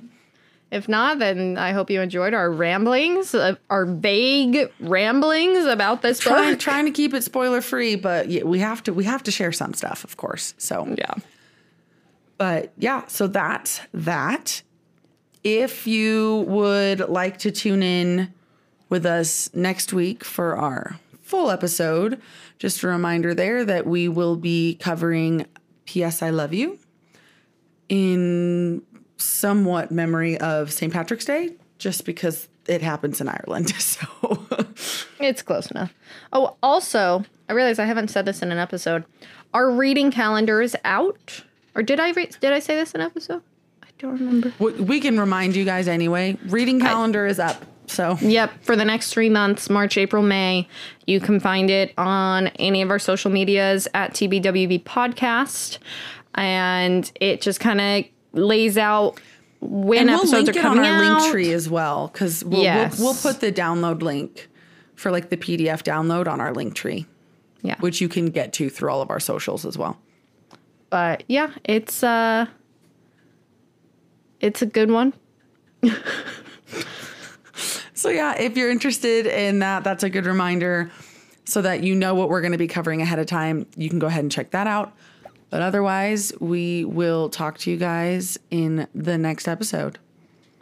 If 0.74 0.88
not, 0.88 1.20
then 1.20 1.56
I 1.56 1.70
hope 1.70 1.88
you 1.88 2.00
enjoyed 2.00 2.34
our 2.34 2.50
ramblings, 2.50 3.32
uh, 3.32 3.54
our 3.70 3.86
vague 3.86 4.70
ramblings 4.80 5.66
about 5.66 6.02
this 6.02 6.18
trying, 6.18 6.54
book. 6.54 6.58
trying 6.58 6.84
to 6.86 6.90
keep 6.90 7.14
it 7.14 7.22
spoiler 7.22 7.60
free, 7.60 7.94
but 7.94 8.26
we 8.26 8.58
have 8.58 8.82
to 8.82 8.92
we 8.92 9.04
have 9.04 9.22
to 9.22 9.30
share 9.30 9.52
some 9.52 9.72
stuff, 9.72 10.02
of 10.02 10.16
course. 10.16 10.52
So 10.58 10.84
Yeah. 10.98 11.14
but 12.38 12.72
yeah, 12.76 13.06
so 13.06 13.28
that's 13.28 13.80
that. 13.92 14.62
If 15.44 15.86
you 15.86 16.44
would 16.48 17.08
like 17.08 17.38
to 17.38 17.52
tune 17.52 17.82
in 17.84 18.34
with 18.88 19.06
us 19.06 19.50
next 19.54 19.92
week 19.92 20.24
for 20.24 20.56
our 20.56 20.98
full 21.22 21.50
episode, 21.52 22.20
just 22.58 22.82
a 22.82 22.88
reminder 22.88 23.32
there 23.32 23.64
that 23.64 23.86
we 23.86 24.08
will 24.08 24.34
be 24.36 24.74
covering 24.80 25.46
P.S. 25.84 26.20
I 26.20 26.30
Love 26.30 26.52
You 26.52 26.78
in 27.88 28.82
somewhat 29.16 29.90
memory 29.90 30.38
of 30.38 30.72
St. 30.72 30.92
Patrick's 30.92 31.24
Day, 31.24 31.50
just 31.78 32.04
because 32.04 32.48
it 32.66 32.82
happens 32.82 33.20
in 33.20 33.28
Ireland. 33.28 33.72
So 33.78 34.46
It's 35.20 35.42
close 35.42 35.70
enough. 35.70 35.94
Oh, 36.32 36.56
also, 36.62 37.24
I 37.48 37.52
realize 37.52 37.78
I 37.78 37.84
haven't 37.84 38.08
said 38.08 38.24
this 38.24 38.42
in 38.42 38.50
an 38.50 38.58
episode. 38.58 39.04
Our 39.52 39.70
reading 39.70 40.10
calendar 40.10 40.60
is 40.60 40.76
out. 40.84 41.42
Or 41.74 41.82
did 41.82 42.00
I 42.00 42.10
re- 42.12 42.30
did 42.40 42.52
I 42.52 42.58
say 42.58 42.74
this 42.74 42.92
in 42.92 43.00
an 43.00 43.06
episode? 43.06 43.42
I 43.82 43.86
don't 43.98 44.14
remember. 44.18 44.52
we, 44.58 44.72
we 44.72 45.00
can 45.00 45.18
remind 45.18 45.54
you 45.54 45.64
guys 45.64 45.86
anyway. 45.88 46.36
Reading 46.46 46.80
calendar 46.80 47.26
is 47.26 47.38
up. 47.38 47.64
So 47.86 48.16
Yep, 48.20 48.64
for 48.64 48.76
the 48.76 48.84
next 48.84 49.12
three 49.12 49.28
months, 49.28 49.68
March, 49.70 49.96
April, 49.98 50.22
May. 50.22 50.66
You 51.06 51.20
can 51.20 51.38
find 51.38 51.70
it 51.70 51.92
on 51.98 52.48
any 52.58 52.82
of 52.82 52.90
our 52.90 52.98
social 52.98 53.30
medias 53.30 53.86
at 53.94 54.12
TBWB 54.14 54.82
Podcast. 54.84 55.78
And 56.34 57.10
it 57.20 57.40
just 57.40 57.60
kind 57.60 57.80
of 57.80 58.04
lays 58.34 58.76
out 58.78 59.20
when 59.60 60.00
and 60.00 60.08
we'll 60.10 60.18
episodes 60.20 60.46
link 60.46 60.56
are 60.56 60.60
it 60.60 60.64
on 60.66 60.76
coming 60.76 60.90
our 60.90 61.02
out. 61.02 61.20
link 61.22 61.32
tree 61.32 61.52
as 61.52 61.68
well 61.70 62.08
because 62.12 62.44
we'll, 62.44 62.62
Yes. 62.62 62.98
we'll, 62.98 63.12
we'll 63.12 63.20
put 63.22 63.40
the 63.40 63.50
download 63.52 64.02
link 64.02 64.48
for 64.94 65.10
like 65.10 65.30
the 65.30 65.36
pdf 65.36 65.82
download 65.82 66.28
on 66.28 66.40
our 66.40 66.52
link 66.52 66.74
tree 66.74 67.06
Yeah. 67.62 67.76
which 67.80 68.00
you 68.00 68.08
can 68.08 68.26
get 68.26 68.52
to 68.54 68.68
through 68.68 68.90
all 68.90 69.00
of 69.02 69.10
our 69.10 69.20
socials 69.20 69.64
as 69.64 69.78
well 69.78 69.98
But 70.90 71.24
yeah, 71.28 71.50
it's 71.64 72.02
uh 72.02 72.46
it's 74.40 74.60
a 74.60 74.66
good 74.66 74.90
one. 74.90 75.14
so 77.94 78.08
yeah 78.10 78.34
if 78.38 78.56
you're 78.56 78.70
interested 78.70 79.26
in 79.26 79.60
that 79.60 79.84
that's 79.84 80.02
a 80.02 80.10
good 80.10 80.26
reminder 80.26 80.90
so 81.44 81.62
that 81.62 81.82
you 81.82 81.94
know 81.94 82.14
what 82.14 82.28
we're 82.28 82.40
going 82.40 82.52
to 82.52 82.58
be 82.58 82.66
covering 82.66 83.00
ahead 83.02 83.18
of 83.18 83.26
time 83.26 83.66
you 83.76 83.88
can 83.88 83.98
go 83.98 84.06
ahead 84.06 84.20
and 84.22 84.32
check 84.32 84.50
that 84.50 84.66
out 84.66 84.92
but 85.54 85.62
otherwise 85.62 86.32
we 86.40 86.84
will 86.84 87.28
talk 87.28 87.58
to 87.58 87.70
you 87.70 87.76
guys 87.76 88.36
in 88.50 88.88
the 88.92 89.16
next 89.16 89.46
episode. 89.46 90.00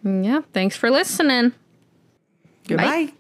Yeah, 0.04 0.42
thanks 0.52 0.76
for 0.76 0.90
listening. 0.90 1.52
goodbye 2.68 3.14